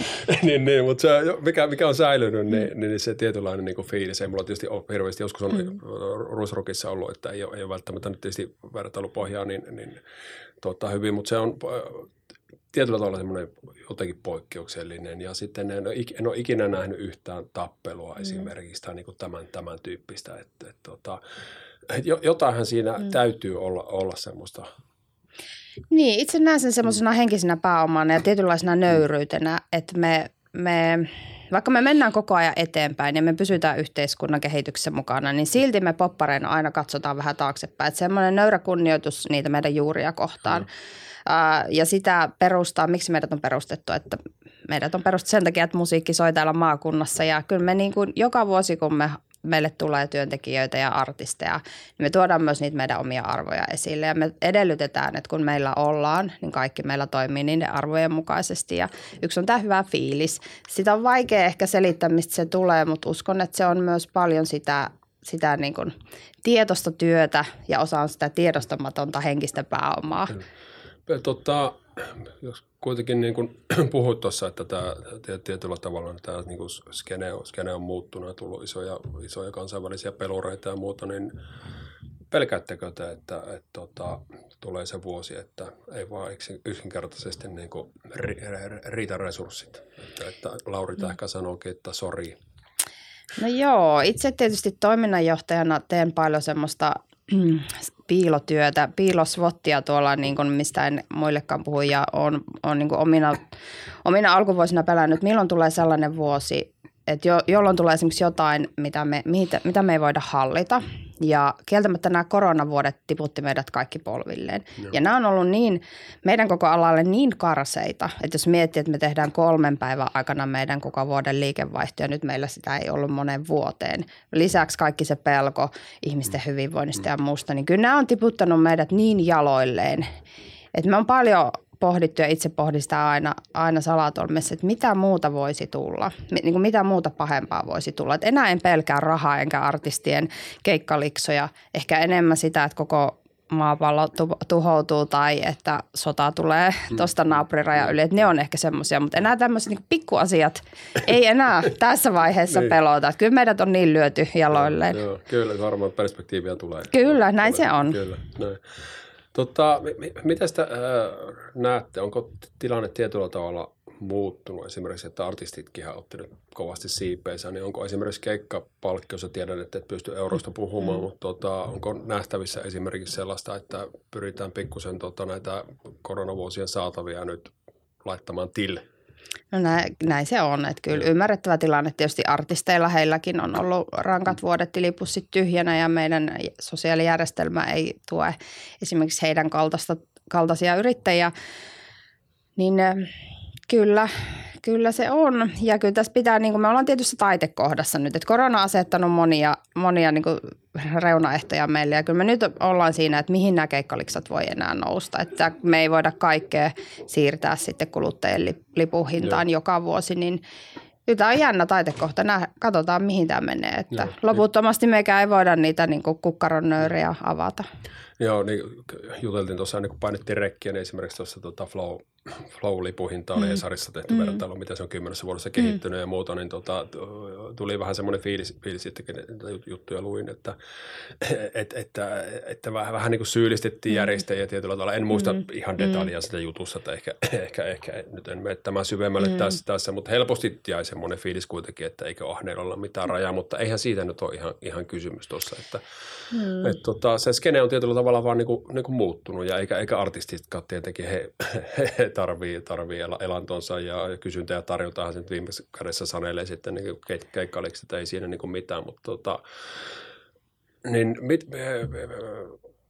niin, 0.43 0.65
niin, 0.65 0.85
mutta 0.85 1.01
se, 1.01 1.09
mikä, 1.41 1.67
mikä 1.67 1.87
on 1.87 1.95
säilynyt, 1.95 2.45
niin, 2.45 2.71
mm. 2.73 2.79
niin 2.79 2.99
se 2.99 3.15
tietynlainen 3.15 3.65
niin 3.65 3.75
kuin 3.75 3.87
fiilis, 3.87 4.21
ei 4.21 4.27
mulla 4.27 4.43
tietysti 4.43 4.67
ole 4.67 4.83
hirveästi, 4.91 5.23
joskus 5.23 5.41
on 5.41 5.51
mm. 5.51 5.79
Ollut, 6.85 7.11
että 7.11 7.29
ei 7.29 7.43
ole, 7.43 7.57
ei 7.57 7.63
ole 7.63 7.69
välttämättä 7.69 8.09
nyt 8.09 8.21
tietysti 8.21 8.55
vertailupohjaa 8.73 9.45
niin, 9.45 9.63
niin 9.71 9.99
tota, 10.61 10.89
hyvin, 10.89 11.13
mutta 11.13 11.29
se 11.29 11.37
on 11.37 11.57
tietyllä 12.71 12.97
tavalla 12.97 13.17
semmoinen 13.17 13.47
jotenkin 13.89 14.19
poikkeuksellinen. 14.23 15.21
Ja 15.21 15.33
sitten 15.33 15.71
en 15.71 15.87
ole, 15.87 15.95
en 16.19 16.27
ole 16.27 16.37
ikinä 16.37 16.67
nähnyt 16.67 16.99
yhtään 16.99 17.45
tappelua 17.53 18.15
mm. 18.15 18.21
esimerkiksi 18.21 18.81
tai 18.81 18.95
niin 18.95 19.05
kuin 19.05 19.17
tämän, 19.17 19.47
tämän 19.47 19.79
tyyppistä. 19.83 20.31
Että, 20.37 20.69
että, 20.69 20.79
tota, 20.83 21.21
jotainhan 22.21 22.65
siinä 22.65 22.97
mm. 22.97 23.11
täytyy 23.11 23.61
olla, 23.61 23.83
olla 23.83 24.15
semmoista 24.15 24.65
niin, 25.89 26.19
itse 26.19 26.39
näen 26.39 26.59
sen 26.59 26.73
semmoisena 26.73 27.11
henkisenä 27.11 27.57
pääomana 27.57 28.13
ja 28.13 28.21
tietynlaisena 28.21 28.75
nöyryytenä, 28.75 29.59
että 29.73 29.97
me, 29.97 30.31
me, 30.53 31.09
vaikka 31.51 31.71
me 31.71 31.81
mennään 31.81 32.11
koko 32.11 32.35
ajan 32.35 32.53
eteenpäin 32.55 33.15
ja 33.15 33.21
me 33.21 33.33
pysytään 33.33 33.79
yhteiskunnan 33.79 34.41
kehityksessä 34.41 34.91
mukana, 34.91 35.33
niin 35.33 35.47
silti 35.47 35.79
me 35.79 35.93
poppareina 35.93 36.49
aina 36.49 36.71
katsotaan 36.71 37.17
vähän 37.17 37.35
taaksepäin. 37.35 37.87
Että 37.87 37.97
semmoinen 37.97 38.35
nöyrä 38.35 38.59
kunnioitus 38.59 39.29
niitä 39.29 39.49
meidän 39.49 39.75
juuria 39.75 40.11
kohtaan. 40.11 40.61
Mm 40.61 40.67
ja 41.69 41.85
sitä 41.85 42.29
perustaa, 42.39 42.87
miksi 42.87 43.11
meidät 43.11 43.33
on 43.33 43.41
perustettu, 43.41 43.93
että 43.93 44.17
meidät 44.69 44.95
on 44.95 45.03
perustettu 45.03 45.29
sen 45.29 45.43
takia, 45.43 45.63
että 45.63 45.77
musiikki 45.77 46.13
soi 46.13 46.33
täällä 46.33 46.53
maakunnassa 46.53 47.23
ja 47.23 47.43
kyllä 47.43 47.63
me 47.63 47.73
niin 47.75 47.93
kuin 47.93 48.13
joka 48.15 48.47
vuosi, 48.47 48.77
kun 48.77 48.93
me 48.93 49.09
meille 49.45 49.69
tulee 49.69 50.07
työntekijöitä 50.07 50.77
ja 50.77 50.89
artisteja, 50.89 51.59
niin 51.65 52.05
me 52.05 52.09
tuodaan 52.09 52.41
myös 52.41 52.61
niitä 52.61 52.77
meidän 52.77 52.99
omia 52.99 53.21
arvoja 53.21 53.65
esille. 53.73 54.05
Ja 54.05 54.15
me 54.15 54.31
edellytetään, 54.41 55.15
että 55.15 55.29
kun 55.29 55.43
meillä 55.43 55.73
ollaan, 55.75 56.31
niin 56.41 56.51
kaikki 56.51 56.83
meillä 56.83 57.07
toimii 57.07 57.43
niiden 57.43 57.73
arvojen 57.73 58.13
mukaisesti. 58.13 58.77
Ja 58.77 58.89
yksi 59.21 59.39
on 59.39 59.45
tämä 59.45 59.59
hyvä 59.59 59.83
fiilis. 59.83 60.39
Sitä 60.69 60.93
on 60.93 61.03
vaikea 61.03 61.45
ehkä 61.45 61.65
selittää, 61.65 62.09
mistä 62.09 62.35
se 62.35 62.45
tulee, 62.45 62.85
mutta 62.85 63.09
uskon, 63.09 63.41
että 63.41 63.57
se 63.57 63.65
on 63.65 63.79
myös 63.79 64.07
paljon 64.07 64.45
sitä, 64.45 64.89
sitä 65.23 65.57
niin 65.57 65.73
kuin 65.73 65.93
tietoista 66.43 66.91
työtä 66.91 67.45
ja 67.67 67.79
osa 67.79 68.01
on 68.01 68.09
sitä 68.09 68.29
tiedostamatonta 68.29 69.19
henkistä 69.19 69.63
pääomaa. 69.63 70.27
Kyllä. 70.27 70.43
Tota, 71.23 71.73
jos 72.41 72.63
kuitenkin 72.81 73.21
niin 73.21 73.33
kuin 73.33 73.65
puhuit 73.91 74.19
tuossa, 74.19 74.47
että 74.47 74.65
tämä 74.65 74.95
tietyllä 75.43 75.75
tavalla 75.77 76.15
tämä 76.21 76.41
niin 76.41 76.57
kuin 76.57 76.69
skene, 76.91 77.33
on, 77.33 77.45
skene 77.45 77.73
on 77.73 77.81
muuttunut 77.81 78.29
ja 78.29 78.33
tullut 78.33 78.63
isoja, 78.63 78.99
isoja 79.21 79.51
kansainvälisiä 79.51 80.11
pelureita 80.11 80.69
ja 80.69 80.75
muuta, 80.75 81.05
niin 81.05 81.31
pelkäättekö 82.29 82.91
te, 82.91 83.11
että, 83.11 83.11
että, 83.11 83.55
että 83.55 83.69
tota, 83.73 84.19
tulee 84.61 84.85
se 84.85 85.03
vuosi, 85.03 85.35
että 85.35 85.71
ei 85.93 86.09
vaan 86.09 86.31
yksinkertaisesti 86.65 87.47
niin 87.47 87.69
kuin 87.69 87.91
riitä 88.85 89.17
resurssit? 89.17 89.83
Että, 90.19 90.27
että 90.27 90.49
Lauri 90.65 90.95
mm. 90.95 91.09
ehkä 91.09 91.27
sanoikin, 91.27 91.71
että 91.71 91.93
sori. 91.93 92.37
No 93.41 93.47
joo, 93.47 94.01
itse 94.01 94.31
tietysti 94.31 94.77
toiminnanjohtajana 94.79 95.81
teen 95.87 96.11
paljon 96.11 96.41
semmoista 96.41 96.93
piilotyötä, 98.07 98.89
piilosvottia 98.95 99.81
tuolla, 99.81 100.15
niin 100.15 100.35
kuin 100.35 100.51
mistä 100.51 100.87
en 100.87 101.03
muillekaan 101.13 101.63
puhu 101.63 101.81
ja 101.81 102.03
on, 102.13 102.41
on 102.63 102.79
niin 102.79 102.89
kuin 102.89 102.99
omina, 102.99 103.35
omina 104.05 104.33
alkuvuosina 104.33 104.83
pelännyt, 104.83 105.23
milloin 105.23 105.47
tulee 105.47 105.69
sellainen 105.69 106.15
vuosi, 106.15 106.74
että 107.07 107.27
jo, 107.27 107.39
jolloin 107.47 107.75
tulee 107.75 107.93
esimerkiksi 107.93 108.23
jotain, 108.23 108.67
mitä 108.77 109.05
me, 109.05 109.21
mitä, 109.25 109.61
mitä 109.63 109.83
me 109.83 109.93
ei 109.93 110.01
voida 110.01 110.21
hallita. 110.23 110.81
Ja 111.21 111.53
kieltämättä 111.65 112.09
nämä 112.09 112.23
koronavuodet 112.23 112.95
tiputti 113.07 113.41
meidät 113.41 113.71
kaikki 113.71 113.99
polvilleen. 113.99 114.63
Joo. 114.81 114.89
Ja 114.93 115.01
nämä 115.01 115.17
on 115.17 115.25
ollut 115.25 115.47
niin, 115.47 115.81
meidän 116.25 116.47
koko 116.47 116.67
alalle 116.67 117.03
niin 117.03 117.29
karseita, 117.37 118.09
että 118.23 118.35
jos 118.35 118.47
miettii, 118.47 118.79
että 118.79 118.91
me 118.91 118.97
tehdään 118.97 119.31
kolmen 119.31 119.77
päivän 119.77 120.07
aikana 120.13 120.45
meidän 120.45 120.81
koko 120.81 121.07
vuoden 121.07 121.39
liikevaihto 121.39 122.03
ja 122.03 122.07
nyt 122.07 122.23
meillä 122.23 122.47
sitä 122.47 122.77
ei 122.77 122.89
ollut 122.89 123.11
monen 123.11 123.47
vuoteen. 123.47 124.05
Lisäksi 124.31 124.77
kaikki 124.77 125.05
se 125.05 125.15
pelko 125.15 125.69
ihmisten 126.05 126.41
mm. 126.45 126.51
hyvinvoinnista 126.51 127.09
ja 127.09 127.17
muusta, 127.17 127.53
niin 127.53 127.65
kyllä 127.65 127.81
nämä 127.81 127.97
on 127.97 128.07
tiputtanut 128.07 128.63
meidät 128.63 128.91
niin 128.91 129.25
jaloilleen, 129.25 130.07
että 130.73 130.89
me 130.89 130.97
on 130.97 131.05
paljon 131.05 131.51
pohdittu 131.85 132.21
ja 132.21 132.27
itse 132.27 132.49
pohdin 132.49 132.81
sitä 132.81 133.09
aina, 133.09 133.35
aina 133.53 133.81
salatolmessa, 133.81 134.53
että 134.53 134.65
mitä 134.65 134.95
muuta 134.95 135.33
voisi 135.33 135.67
tulla, 135.67 136.11
niin 136.31 136.53
kuin 136.53 136.61
mitä 136.61 136.83
muuta 136.83 137.09
pahempaa 137.09 137.63
voisi 137.67 137.91
tulla. 137.91 138.15
Että 138.15 138.27
enää 138.27 138.49
en 138.49 138.59
pelkää 138.63 138.99
rahaa 138.99 139.39
enkä 139.39 139.59
artistien 139.59 140.29
keikkaliksoja, 140.63 141.49
ehkä 141.73 141.99
enemmän 141.99 142.37
sitä, 142.37 142.63
että 142.63 142.75
koko 142.75 143.17
maapallo 143.51 144.07
tuhoutuu 144.47 145.05
tai 145.05 145.41
että 145.45 145.79
sota 145.95 146.31
tulee 146.31 146.73
mm. 146.91 146.97
tuosta 146.97 147.23
naapurirajan 147.23 147.91
yli. 147.91 148.01
Että 148.01 148.15
ne 148.15 148.25
on 148.25 148.39
ehkä 148.39 148.57
semmoisia, 148.57 148.99
mutta 148.99 149.17
enää 149.17 149.37
tämmöiset 149.37 149.69
niin 149.69 149.85
pikkuasiat 149.89 150.61
ei 151.07 151.25
enää 151.35 151.63
tässä 151.79 152.13
vaiheessa 152.13 152.59
niin. 152.59 152.69
pelota. 152.69 153.13
Kyllä 153.17 153.31
meidät 153.31 153.61
on 153.61 153.71
niin 153.71 153.93
lyöty 153.93 154.27
jaloilleen. 154.35 154.95
Joo, 154.95 155.05
joo. 155.05 155.19
Kyllä 155.29 155.59
varmaan 155.59 155.91
perspektiiviä 155.91 156.55
tulee. 156.55 156.83
Kyllä, 156.91 157.31
näin 157.31 157.53
tulee. 157.53 157.67
se 157.67 157.73
on. 157.73 157.91
Kyllä, 157.91 158.17
näin. 158.39 158.57
Tota, 159.35 159.81
miten 160.23 160.47
sitä 160.47 160.63
äh, 160.63 161.35
näette, 161.55 162.01
onko 162.01 162.31
tilanne 162.59 162.89
tietyllä 162.89 163.29
tavalla 163.29 163.71
muuttunut 163.99 164.65
esimerkiksi, 164.65 165.07
että 165.07 165.27
artistitkin 165.27 165.87
on 165.87 165.97
ottanut 165.97 166.29
kovasti 166.53 166.89
siipeensä, 166.89 167.51
niin 167.51 167.63
onko 167.63 167.85
esimerkiksi 167.85 168.21
keikkapalkki, 168.21 169.07
jos 169.11 169.27
tiedän, 169.33 169.59
että 169.59 169.77
et 169.77 169.87
pysty 169.87 170.17
eurosta 170.17 170.51
puhumaan, 170.51 170.99
mm. 170.99 171.03
mutta 171.03 171.19
tota, 171.19 171.63
onko 171.63 171.93
nähtävissä 171.93 172.61
esimerkiksi 172.61 173.15
sellaista, 173.15 173.55
että 173.55 173.87
pyritään 174.11 174.51
pikkusen 174.51 174.99
tota, 174.99 175.25
näitä 175.25 175.65
koronavuosien 176.01 176.67
saatavia 176.67 177.25
nyt 177.25 177.51
laittamaan 178.05 178.49
tille? 178.49 178.94
No 179.51 179.59
näin, 179.59 179.95
näin 180.03 180.25
se 180.25 180.41
on, 180.41 180.65
että 180.65 180.81
kyllä 180.81 181.05
ymmärrettävä 181.05 181.57
tilanne. 181.57 181.93
Tietysti 181.97 182.21
artisteilla 182.27 182.87
heilläkin 182.87 183.41
on 183.41 183.59
ollut 183.59 183.87
rankat 183.91 184.41
vuodet 184.41 184.71
tilipussit 184.71 185.27
tyhjänä 185.31 185.77
ja 185.77 185.89
meidän 185.89 186.37
sosiaalijärjestelmä 186.61 187.63
ei 187.63 187.99
tue 188.09 188.35
esimerkiksi 188.81 189.21
heidän 189.21 189.49
kaltaista, 189.49 189.97
kaltaisia 190.29 190.75
yrittäjiä. 190.75 191.31
Niin 192.55 192.79
äh, 192.79 192.95
kyllä, 193.67 194.09
Kyllä 194.65 194.91
se 194.91 195.11
on. 195.11 195.49
Ja 195.61 195.79
kyllä 195.79 195.91
tässä 195.91 196.11
pitää, 196.13 196.39
niin 196.39 196.53
kuin 196.53 196.61
me 196.61 196.67
ollaan 196.67 196.85
tietyssä 196.85 197.17
taitekohdassa 197.17 197.99
nyt, 197.99 198.15
että 198.15 198.27
korona 198.27 198.57
on 198.57 198.63
asettanut 198.63 199.11
monia, 199.11 199.57
monia 199.75 200.11
niin 200.11 200.23
kuin 200.23 200.37
reunaehtoja 200.95 201.67
meille. 201.67 201.95
Ja 201.95 202.03
kyllä 202.03 202.17
me 202.17 202.23
nyt 202.23 202.41
ollaan 202.59 202.93
siinä, 202.93 203.19
että 203.19 203.31
mihin 203.31 203.55
nämä 203.55 203.67
keikkaliksat 203.67 204.29
voi 204.29 204.43
enää 204.51 204.73
nousta. 204.73 205.19
Että 205.21 205.51
me 205.63 205.81
ei 205.81 205.91
voida 205.91 206.11
kaikkea 206.11 206.71
siirtää 207.07 207.55
sitten 207.55 207.87
kuluttajien 207.87 208.55
lipuhintaan 208.75 209.49
Joo. 209.49 209.57
joka 209.57 209.83
vuosi, 209.83 210.15
niin 210.15 210.41
Kyllä 211.05 211.17
tämä 211.17 211.29
on 211.29 211.39
jännä 211.39 211.65
taitekohta. 211.65 212.23
Nää, 212.23 212.47
katsotaan, 212.59 213.03
mihin 213.03 213.27
tämä 213.27 213.41
menee. 213.41 213.73
Että 213.79 214.03
Joo. 214.03 214.13
loputtomasti 214.21 214.87
mekään 214.87 215.21
ei 215.21 215.29
voida 215.29 215.55
niitä 215.55 215.87
niin 215.87 216.03
kuin 216.03 216.17
kukkaron 216.17 216.69
nöyriä 216.69 217.15
avata. 217.23 217.63
Joo, 218.19 218.43
niin 218.43 218.59
juteltiin 219.21 219.57
tuossa, 219.57 219.79
niin 219.79 219.89
kun 219.89 219.99
painettiin 219.99 220.37
rekkiä, 220.37 220.71
niin 220.71 220.81
esimerkiksi 220.81 221.17
tuossa 221.17 221.39
tota 221.39 221.65
Flow 221.65 221.97
Flow-lipuhinta 222.29 223.33
oli 223.33 223.45
mm. 223.45 223.51
Esarissa 223.51 223.91
tehty 223.91 224.13
mm. 224.13 224.19
vertailu, 224.19 224.55
miten 224.55 224.77
se 224.77 224.83
on 224.83 224.89
kymmenessä 224.89 225.25
vuodessa 225.25 225.49
kehittynyt 225.49 225.97
mm. 225.97 226.01
ja 226.01 226.07
muuta, 226.07 226.35
niin 226.35 226.49
tota, 226.49 226.87
tuli 227.55 227.79
vähän 227.79 227.95
semmoinen 227.95 228.21
fiilis, 228.21 228.57
fiilis 228.63 228.83
sittenkin 228.83 229.15
juttuja 229.65 230.01
luin, 230.01 230.29
että, 230.29 230.55
et, 231.53 231.73
että, 231.73 232.25
että 232.45 232.73
vähän, 232.73 232.93
vähän 232.93 233.11
niin 233.11 233.19
kuin 233.19 233.27
syyllistettiin 233.27 233.93
mm. 233.93 233.95
järjestäjiä 233.95 234.47
tietyllä 234.47 234.73
tavalla. 234.73 234.93
En 234.93 235.05
muista 235.05 235.33
mm. 235.33 235.43
ihan 235.51 235.77
detaljia 235.77 236.17
mm. 236.17 236.21
sitä 236.21 236.39
jutussa, 236.39 236.79
että 236.79 236.93
ehkä, 236.93 237.13
ehkä, 237.43 237.63
ehkä 237.63 238.03
nyt 238.11 238.27
en 238.27 238.43
mene 238.43 238.55
tämän 238.55 238.85
syvemmälle 238.85 239.27
mm. 239.27 239.37
tässä, 239.37 239.65
tässä, 239.65 239.91
mutta 239.91 240.11
helposti 240.11 240.59
jäi 240.67 240.85
semmoinen 240.85 241.17
fiilis 241.17 241.47
kuitenkin, 241.47 241.87
että 241.87 242.05
eikö 242.05 242.29
ahneilla 242.29 242.63
olla 242.63 242.75
mitään 242.75 243.09
rajaa, 243.09 243.31
mutta 243.31 243.57
eihän 243.57 243.79
siitä 243.79 244.05
nyt 244.05 244.21
ole 244.21 244.35
ihan, 244.35 244.53
ihan 244.61 244.85
kysymys 244.85 245.27
tuossa, 245.27 245.55
että 245.59 245.79
mm. 246.31 246.65
et, 246.65 246.83
tota, 246.83 247.17
se 247.17 247.33
skene 247.33 247.61
on 247.61 247.69
tietyllä 247.69 247.95
tavalla 247.95 248.23
vaan 248.23 248.37
niin 248.37 248.47
kuin, 248.47 248.65
niin 248.73 248.83
kuin 248.83 248.95
muuttunut 248.95 249.45
ja 249.45 249.59
eikä, 249.59 249.77
eikä 249.77 249.99
artistitkaan 249.99 250.63
tietenkin 250.67 251.05
he, 251.05 251.31
he, 251.77 251.93
he 251.97 252.09
tarvii, 252.15 252.61
tarvii 252.61 252.99
elantonsa 253.19 253.79
ja, 253.79 254.09
ja 254.09 254.17
kysyntä 254.17 254.53
ja 254.53 254.61
tarjontahan 254.61 255.13
se 255.13 255.23
viimeisessä 255.29 255.69
kädessä 255.77 256.05
sanelee 256.05 256.45
sitten 256.45 256.75
niin 256.75 257.01
keikkailiksi, 257.33 257.85
että 257.85 257.97
ei 257.97 258.05
siinä 258.05 258.27
niin 258.27 258.51
mitään, 258.51 258.83
mutta 258.85 259.01
tota, 259.03 259.39
niin 260.89 261.17
mit, 261.21 261.47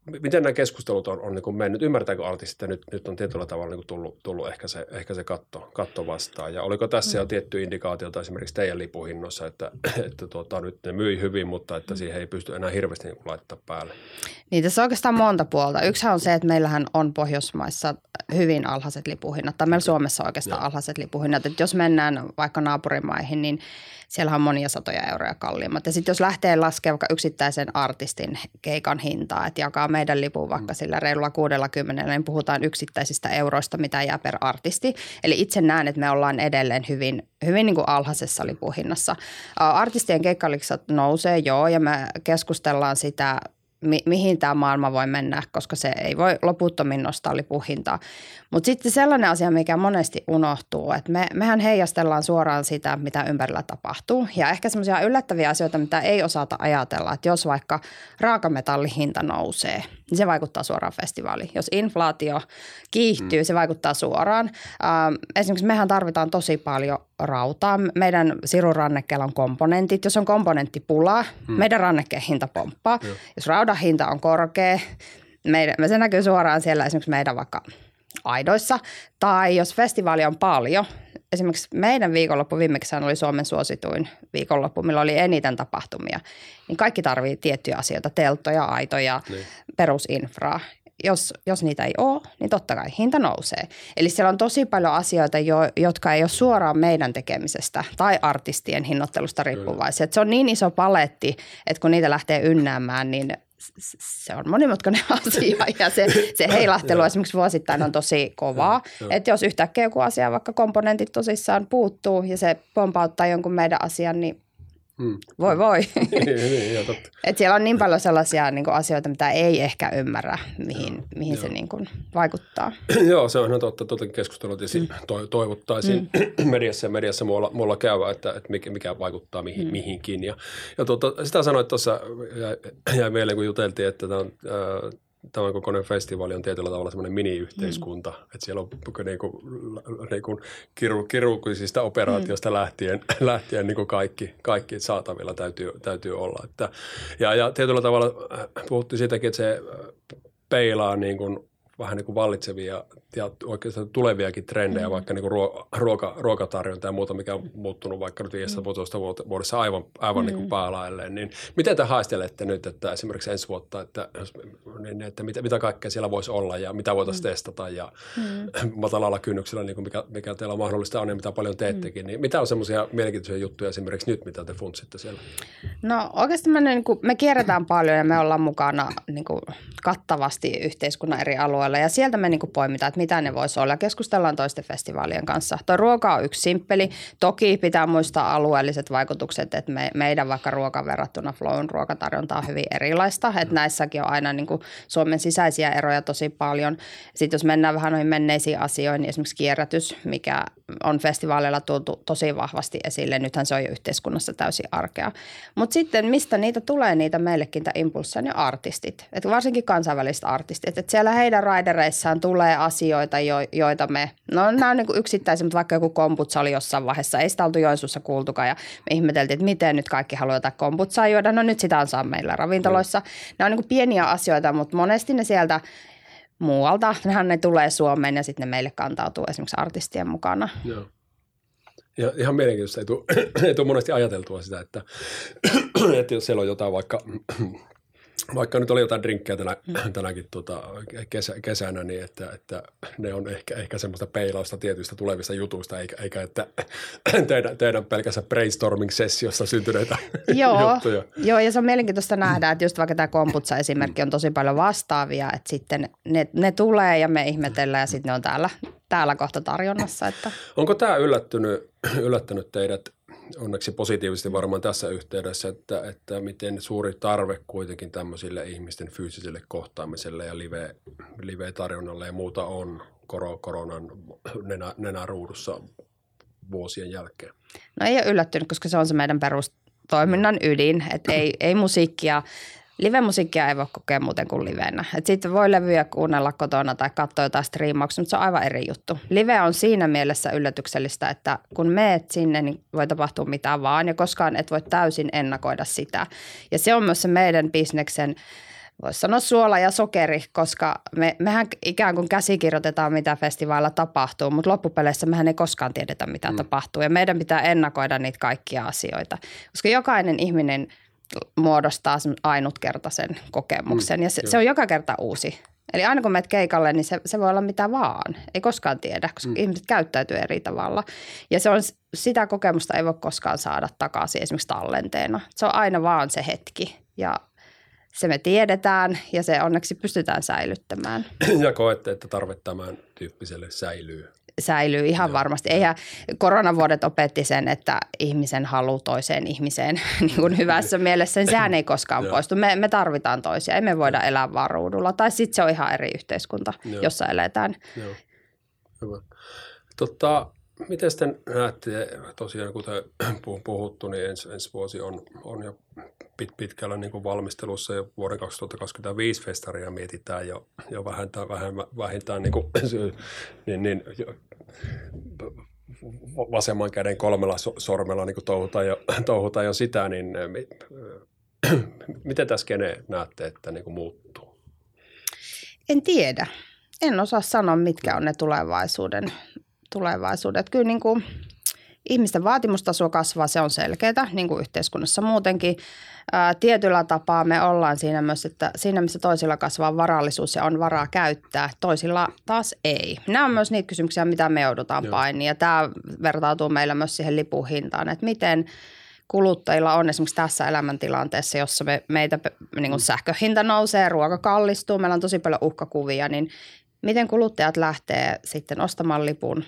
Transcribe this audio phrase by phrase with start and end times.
[0.05, 1.81] miten nämä keskustelut on, on niin kuin mennyt?
[1.81, 5.13] Ymmärtääkö artistit, että nyt, nyt on tietyllä tavalla niin kuin tullut, tullut ehkä se, ehkä
[5.13, 6.53] se katto, katto vastaan?
[6.53, 7.21] Ja oliko tässä mm.
[7.21, 9.71] jo tietty indikaatiota esimerkiksi teidän lipuhinnossa, että,
[10.07, 11.97] että tuota, nyt ne myi hyvin, mutta että mm.
[11.97, 13.93] siihen ei pysty enää hirveästi niin laittaa päälle?
[14.49, 15.81] Niin tässä on oikeastaan monta puolta.
[15.81, 17.95] Yksihän on se, että meillähän on Pohjoismaissa
[18.35, 20.65] hyvin alhaiset lipuhinnat, tai meillä Suomessa on oikeastaan ja.
[20.65, 21.45] alhaiset lipuhinnat.
[21.45, 23.59] Että jos mennään vaikka naapurimaihin, niin
[24.07, 25.85] siellä on monia satoja euroja kalliimmat.
[25.85, 30.73] Ja sitten jos lähtee laskemaan vaikka yksittäisen artistin keikan hintaa, että jakaa meidän lipun vaikka
[30.73, 30.75] mm.
[30.75, 34.95] sillä reilulla 60, niin puhutaan yksittäisistä euroista, mitä jää per artisti.
[35.23, 39.15] Eli itse näen, että me ollaan edelleen hyvin, hyvin niin kuin alhaisessa lipuhinnassa.
[39.55, 43.39] Artistien keikkaliksat nousee, joo, ja me keskustellaan sitä
[43.85, 47.99] mi- mihin tämä maailma voi mennä, koska se ei voi loputtomin nostaa lipuhintaa.
[48.51, 53.63] Mutta sitten sellainen asia, mikä monesti unohtuu, että me, mehän heijastellaan suoraan sitä, mitä ympärillä
[53.63, 54.27] tapahtuu.
[54.35, 57.79] Ja ehkä semmoisia yllättäviä asioita, mitä ei osata ajatella, että jos vaikka
[58.19, 61.51] raakametallihinta nousee, niin se vaikuttaa suoraan festivaaliin.
[61.55, 62.41] Jos inflaatio
[62.91, 63.45] kiihtyy, mm.
[63.45, 64.51] se vaikuttaa suoraan.
[64.83, 67.79] Ähm, esimerkiksi mehän tarvitaan tosi paljon rautaa.
[67.95, 70.05] Meidän sirurannekkeella on komponentit.
[70.05, 71.53] Jos on komponenttipulaa, mm.
[71.53, 72.99] meidän rannekkeen hinta pomppaa.
[73.03, 73.09] Mm.
[73.35, 74.79] Jos raudan hinta on korkea,
[75.47, 77.61] meidän, se näkyy suoraan siellä esimerkiksi meidän vaikka
[78.23, 78.79] aidoissa.
[79.19, 80.85] Tai jos festivaali on paljon,
[81.31, 86.19] esimerkiksi meidän viikonloppu viimeksi oli Suomen suosituin viikonloppu, millä oli eniten tapahtumia,
[86.67, 89.45] niin kaikki tarvii tiettyjä asioita, teltoja, aitoja, niin.
[89.77, 90.59] perusinfraa.
[91.03, 93.67] Jos, jos niitä ei ole, niin totta kai hinta nousee.
[93.97, 98.83] Eli siellä on tosi paljon asioita, jo, jotka ei ole suoraan meidän tekemisestä tai artistien
[98.83, 100.07] hinnoittelusta riippuvaisia.
[100.11, 101.35] Se on niin iso paletti,
[101.67, 103.37] että kun niitä lähtee ynnäämään, niin
[103.99, 108.81] se on monimutkainen asia ja se, se heilahtelu esimerkiksi vuosittain on tosi kovaa.
[109.09, 114.19] Että jos yhtäkkiä joku asia, vaikka komponentit tosissaan puuttuu ja se pompauttaa jonkun meidän asian,
[114.19, 114.44] niin
[114.97, 115.17] Hmm.
[115.39, 115.79] Voi voi.
[116.11, 117.09] niin, niin, totta.
[117.23, 121.03] Et siellä on niin paljon sellaisia niin kuin, asioita, mitä ei ehkä ymmärrä, mihin, joo,
[121.15, 121.41] mihin joo.
[121.41, 122.71] se niin kuin, vaikuttaa.
[123.09, 123.85] joo, se on ihan totta.
[123.85, 125.27] Tuota keskustelua mm.
[125.29, 126.49] toivottaisiin mm.
[126.51, 129.71] mediassa ja mediassa muualla, muualla käyvä, että, että mikä, mikä vaikuttaa mihin, mm.
[129.71, 130.23] mihinkin.
[130.23, 130.37] Ja,
[130.77, 131.99] ja tuota, sitä sanoit tuossa,
[132.35, 132.57] jäi,
[132.97, 134.99] jäi mieleen kun juteltiin, että tämä on, äh,
[135.31, 138.23] tämä kokoinen festivaali on tietyllä tavalla semmoinen mini-yhteiskunta, mm.
[138.23, 138.69] että siellä on
[139.05, 139.33] niin kuin,
[140.11, 140.37] niin kuin
[140.75, 142.53] kiru, kirurgisista operaatiosta mm.
[142.53, 146.39] lähtien, lähtien niin kuin kaikki, kaikki saatavilla täytyy, täytyy olla.
[146.43, 146.69] Että,
[147.19, 148.13] ja, ja tietyllä tavalla
[148.69, 149.61] puhuttiin siitäkin, että se
[150.49, 152.83] peilaa niin kuin vähän niin kuin vallitsevia
[153.15, 154.91] ja oikeastaan tuleviakin trendejä, mm.
[154.91, 155.31] vaikka niin kuin
[155.71, 159.29] ruoka, ruokatarjonta ja muuta, mikä on muuttunut vaikka nyt 15 mm.
[159.29, 160.27] vuodessa aivan, aivan mm.
[160.27, 161.15] niin kuin päälailleen.
[161.15, 164.09] Niin miten te haistelette nyt, että esimerkiksi ensi vuotta, että,
[164.79, 167.29] niin, että mitä, mitä kaikkea siellä voisi olla ja mitä voitaisiin mm.
[167.29, 168.71] testata ja mm.
[168.81, 172.07] matalalla kynnyksellä, niin kuin mikä, mikä teillä on mahdollista on ja mitä paljon teettekin, mm.
[172.07, 175.19] niin mitä on semmoisia mielenkiintoisia juttuja esimerkiksi nyt, mitä te funtsitte siellä?
[175.81, 179.41] No oikeasti me, niin kuin, me kierretään paljon ja me ollaan mukana niin kuin,
[179.83, 183.77] kattavasti yhteiskunnan eri alueilla ja sieltä me niin kuin poimitaan, että mitä ne voisi olla.
[183.77, 185.57] Keskustellaan toisten festivaalien kanssa.
[185.65, 186.89] Tuo ruoka on yksi simppeli.
[187.19, 192.65] Toki pitää muistaa alueelliset vaikutukset, että me, meidän vaikka ruoka verrattuna Flown ruokatarjonta on hyvin
[192.71, 193.33] erilaista.
[193.41, 196.77] Että näissäkin on aina niin kuin Suomen sisäisiä eroja tosi paljon.
[197.15, 200.45] Sitten jos mennään vähän noihin menneisiin asioihin, niin esimerkiksi kierrätys, mikä
[200.83, 203.19] on festivaaleilla tuotu tosi vahvasti esille.
[203.19, 205.11] Nythän se on jo yhteiskunnassa täysin arkea.
[205.55, 209.05] Mutta sitten mistä niitä tulee, niitä meillekin tämä impulssia, niin artistit.
[209.13, 210.77] Et varsinkin kansainväliset artistit.
[210.77, 215.55] Et siellä heidän raidereissaan tulee asioita, jo, joita me, no nämä on niin yksittäisiä, mutta
[215.55, 218.55] vaikka joku kombutsa oli jossain vaiheessa, ei sitä oltu Joensuussa kuultukaan ja
[218.89, 221.31] me ihmeteltiin, että miten nyt kaikki haluaa jotain kombutsaa juoda.
[221.31, 222.99] No nyt sitä on saa meillä ravintoloissa.
[222.99, 223.05] Mm.
[223.39, 225.59] Nämä on niin pieniä asioita, mutta monesti ne sieltä
[226.39, 230.49] muualta, nehän ne tulee Suomeen ja sitten ne meille kantautuu esimerkiksi artistien mukana.
[230.65, 230.85] Joo.
[231.97, 233.03] Ja ihan mielenkiintoista, ei tule,
[233.47, 234.81] ei tule monesti ajateltua sitä, että,
[235.99, 236.99] että jos siellä on jotain vaikka
[238.35, 239.93] vaikka nyt oli jotain drinkkejä tänä, mm.
[239.93, 240.63] tänäkin tota,
[241.09, 242.63] kesä, kesänä, niin että, että
[242.97, 246.47] ne on ehkä, ehkä semmoista peilausta tietyistä tulevista jutuista, eikä, eikä että
[247.27, 249.97] teidän, teidän pelkässä brainstorming-sessiossa syntyneitä
[250.33, 251.03] joo, juttuja.
[251.17, 255.25] Joo, ja se on mielenkiintoista nähdä, että just vaikka tämä komputsa-esimerkki on tosi paljon vastaavia,
[255.33, 258.49] että sitten ne, ne tulee ja me ihmetellään ja sitten ne on täällä,
[258.89, 260.07] täällä kohta tarjonnassa.
[260.07, 260.31] Että.
[260.57, 261.69] Onko tämä yllättynyt,
[262.01, 262.94] yllättynyt teidät
[263.37, 270.25] onneksi positiivisesti varmaan tässä yhteydessä, että, että miten suuri tarve kuitenkin tämmöisille ihmisten fyysiselle kohtaamiselle
[270.25, 270.75] ja live,
[271.21, 272.81] live-tarjonnalle ja muuta on
[273.41, 273.91] koronan
[274.43, 275.61] nenä, nenäruudussa
[276.51, 277.33] vuosien jälkeen?
[277.79, 282.23] No ei ole yllättynyt, koska se on se meidän perustoiminnan ydin, että ei, ei musiikkia
[282.77, 284.85] Live-musiikkia ei voi kokea muuten kuin livenä.
[285.03, 288.99] Sitten voi levyjä kuunnella kotona tai katsoa jotain striimauksia, mutta se on aivan eri juttu.
[289.09, 293.93] Live on siinä mielessä yllätyksellistä, että kun meet sinne, niin voi tapahtua mitä vaan ja
[293.93, 296.07] koskaan et voi täysin ennakoida sitä.
[296.51, 298.15] Ja se on myös se meidän bisneksen
[298.81, 304.49] voisi sanoa suola ja sokeri, koska me, mehän ikään kuin käsikirjoitetaan, mitä festivailla tapahtuu, mutta
[304.49, 306.37] loppupeleissä mehän ei koskaan tiedetä, mitä mm.
[306.37, 306.81] tapahtuu.
[306.81, 309.17] Ja meidän pitää ennakoida niitä kaikkia asioita,
[309.51, 310.67] koska jokainen ihminen–
[311.37, 313.99] muodostaa ainutkertaisen kokemuksen.
[313.99, 315.39] Mm, ja se, se on joka kerta uusi.
[315.73, 318.15] Eli aina kun menet keikalle, niin se, se voi olla mitä vaan.
[318.33, 319.35] Ei koskaan tiedä, koska mm.
[319.37, 320.83] ihmiset käyttäytyy eri tavalla.
[321.31, 321.61] Ja se on,
[321.93, 325.19] sitä kokemusta ei voi koskaan saada takaisin esimerkiksi tallenteena.
[325.35, 326.79] Se on aina vaan se hetki.
[326.97, 327.15] Ja
[327.93, 331.05] se me tiedetään ja se onneksi pystytään säilyttämään.
[331.39, 334.07] Ja koette, että tarve tämän tyyppiselle säilyy
[334.39, 335.49] säilyy ihan varmasti.
[335.49, 335.75] Eihän
[336.17, 341.63] koronavuodet opetti sen, että ihmisen halu toiseen ihmiseen niin kuin hyvässä mielessä, niin sehän ei
[341.63, 342.35] koskaan poistu.
[342.35, 344.93] Me, me tarvitaan toisia, ei me voida elää vaan ruudulla.
[344.93, 347.55] Tai sitten se on ihan eri yhteiskunta, jossa eletään.
[347.77, 347.93] Joo.
[348.81, 349.01] Hyvä.
[349.77, 350.31] Tota,
[350.69, 352.83] miten sitten näette, tosiaan kuten
[353.43, 355.57] puhuttu, niin ensi, ensi vuosi on, on jo
[356.17, 362.21] pit, pitkällä niin kuin valmistelussa ja vuoden 2025 festaria mietitään jo, jo vähintään, vähemmän, vähintään
[362.21, 362.45] niin kuin,
[363.45, 363.83] niin, niin,
[366.31, 370.13] vasemman käden kolmella sormella niin kuin touhutaan, jo, touhutaan jo sitä, niin
[372.03, 374.39] miten tässä kene näette, että niin kuin muuttuu?
[375.69, 376.27] En tiedä.
[376.81, 379.11] En osaa sanoa, mitkä on ne tulevaisuuden,
[379.75, 380.49] tulevaisuudet.
[380.49, 381.03] Kyllä niin kuin
[381.89, 385.55] ihmisten vaatimustaso kasvaa, se on selkeää, niin kuin yhteiskunnassa muutenkin.
[386.11, 390.59] Ää, tietyllä tapaa me ollaan siinä myös, että siinä missä toisilla kasvaa varallisuus ja on
[390.59, 392.97] varaa käyttää, toisilla taas ei.
[393.07, 395.69] Nämä on myös niitä kysymyksiä, mitä me joudutaan painimaan ja tämä
[396.03, 398.45] vertautuu meillä myös siihen lipuhintaan, että miten
[399.07, 402.19] kuluttajilla on esimerkiksi tässä elämäntilanteessa, jossa me, meitä
[402.59, 406.29] niin kuin sähköhinta nousee, ruoka kallistuu, meillä on tosi paljon uhkakuvia, niin
[406.81, 409.43] miten kuluttajat lähtee sitten ostamaan lipun,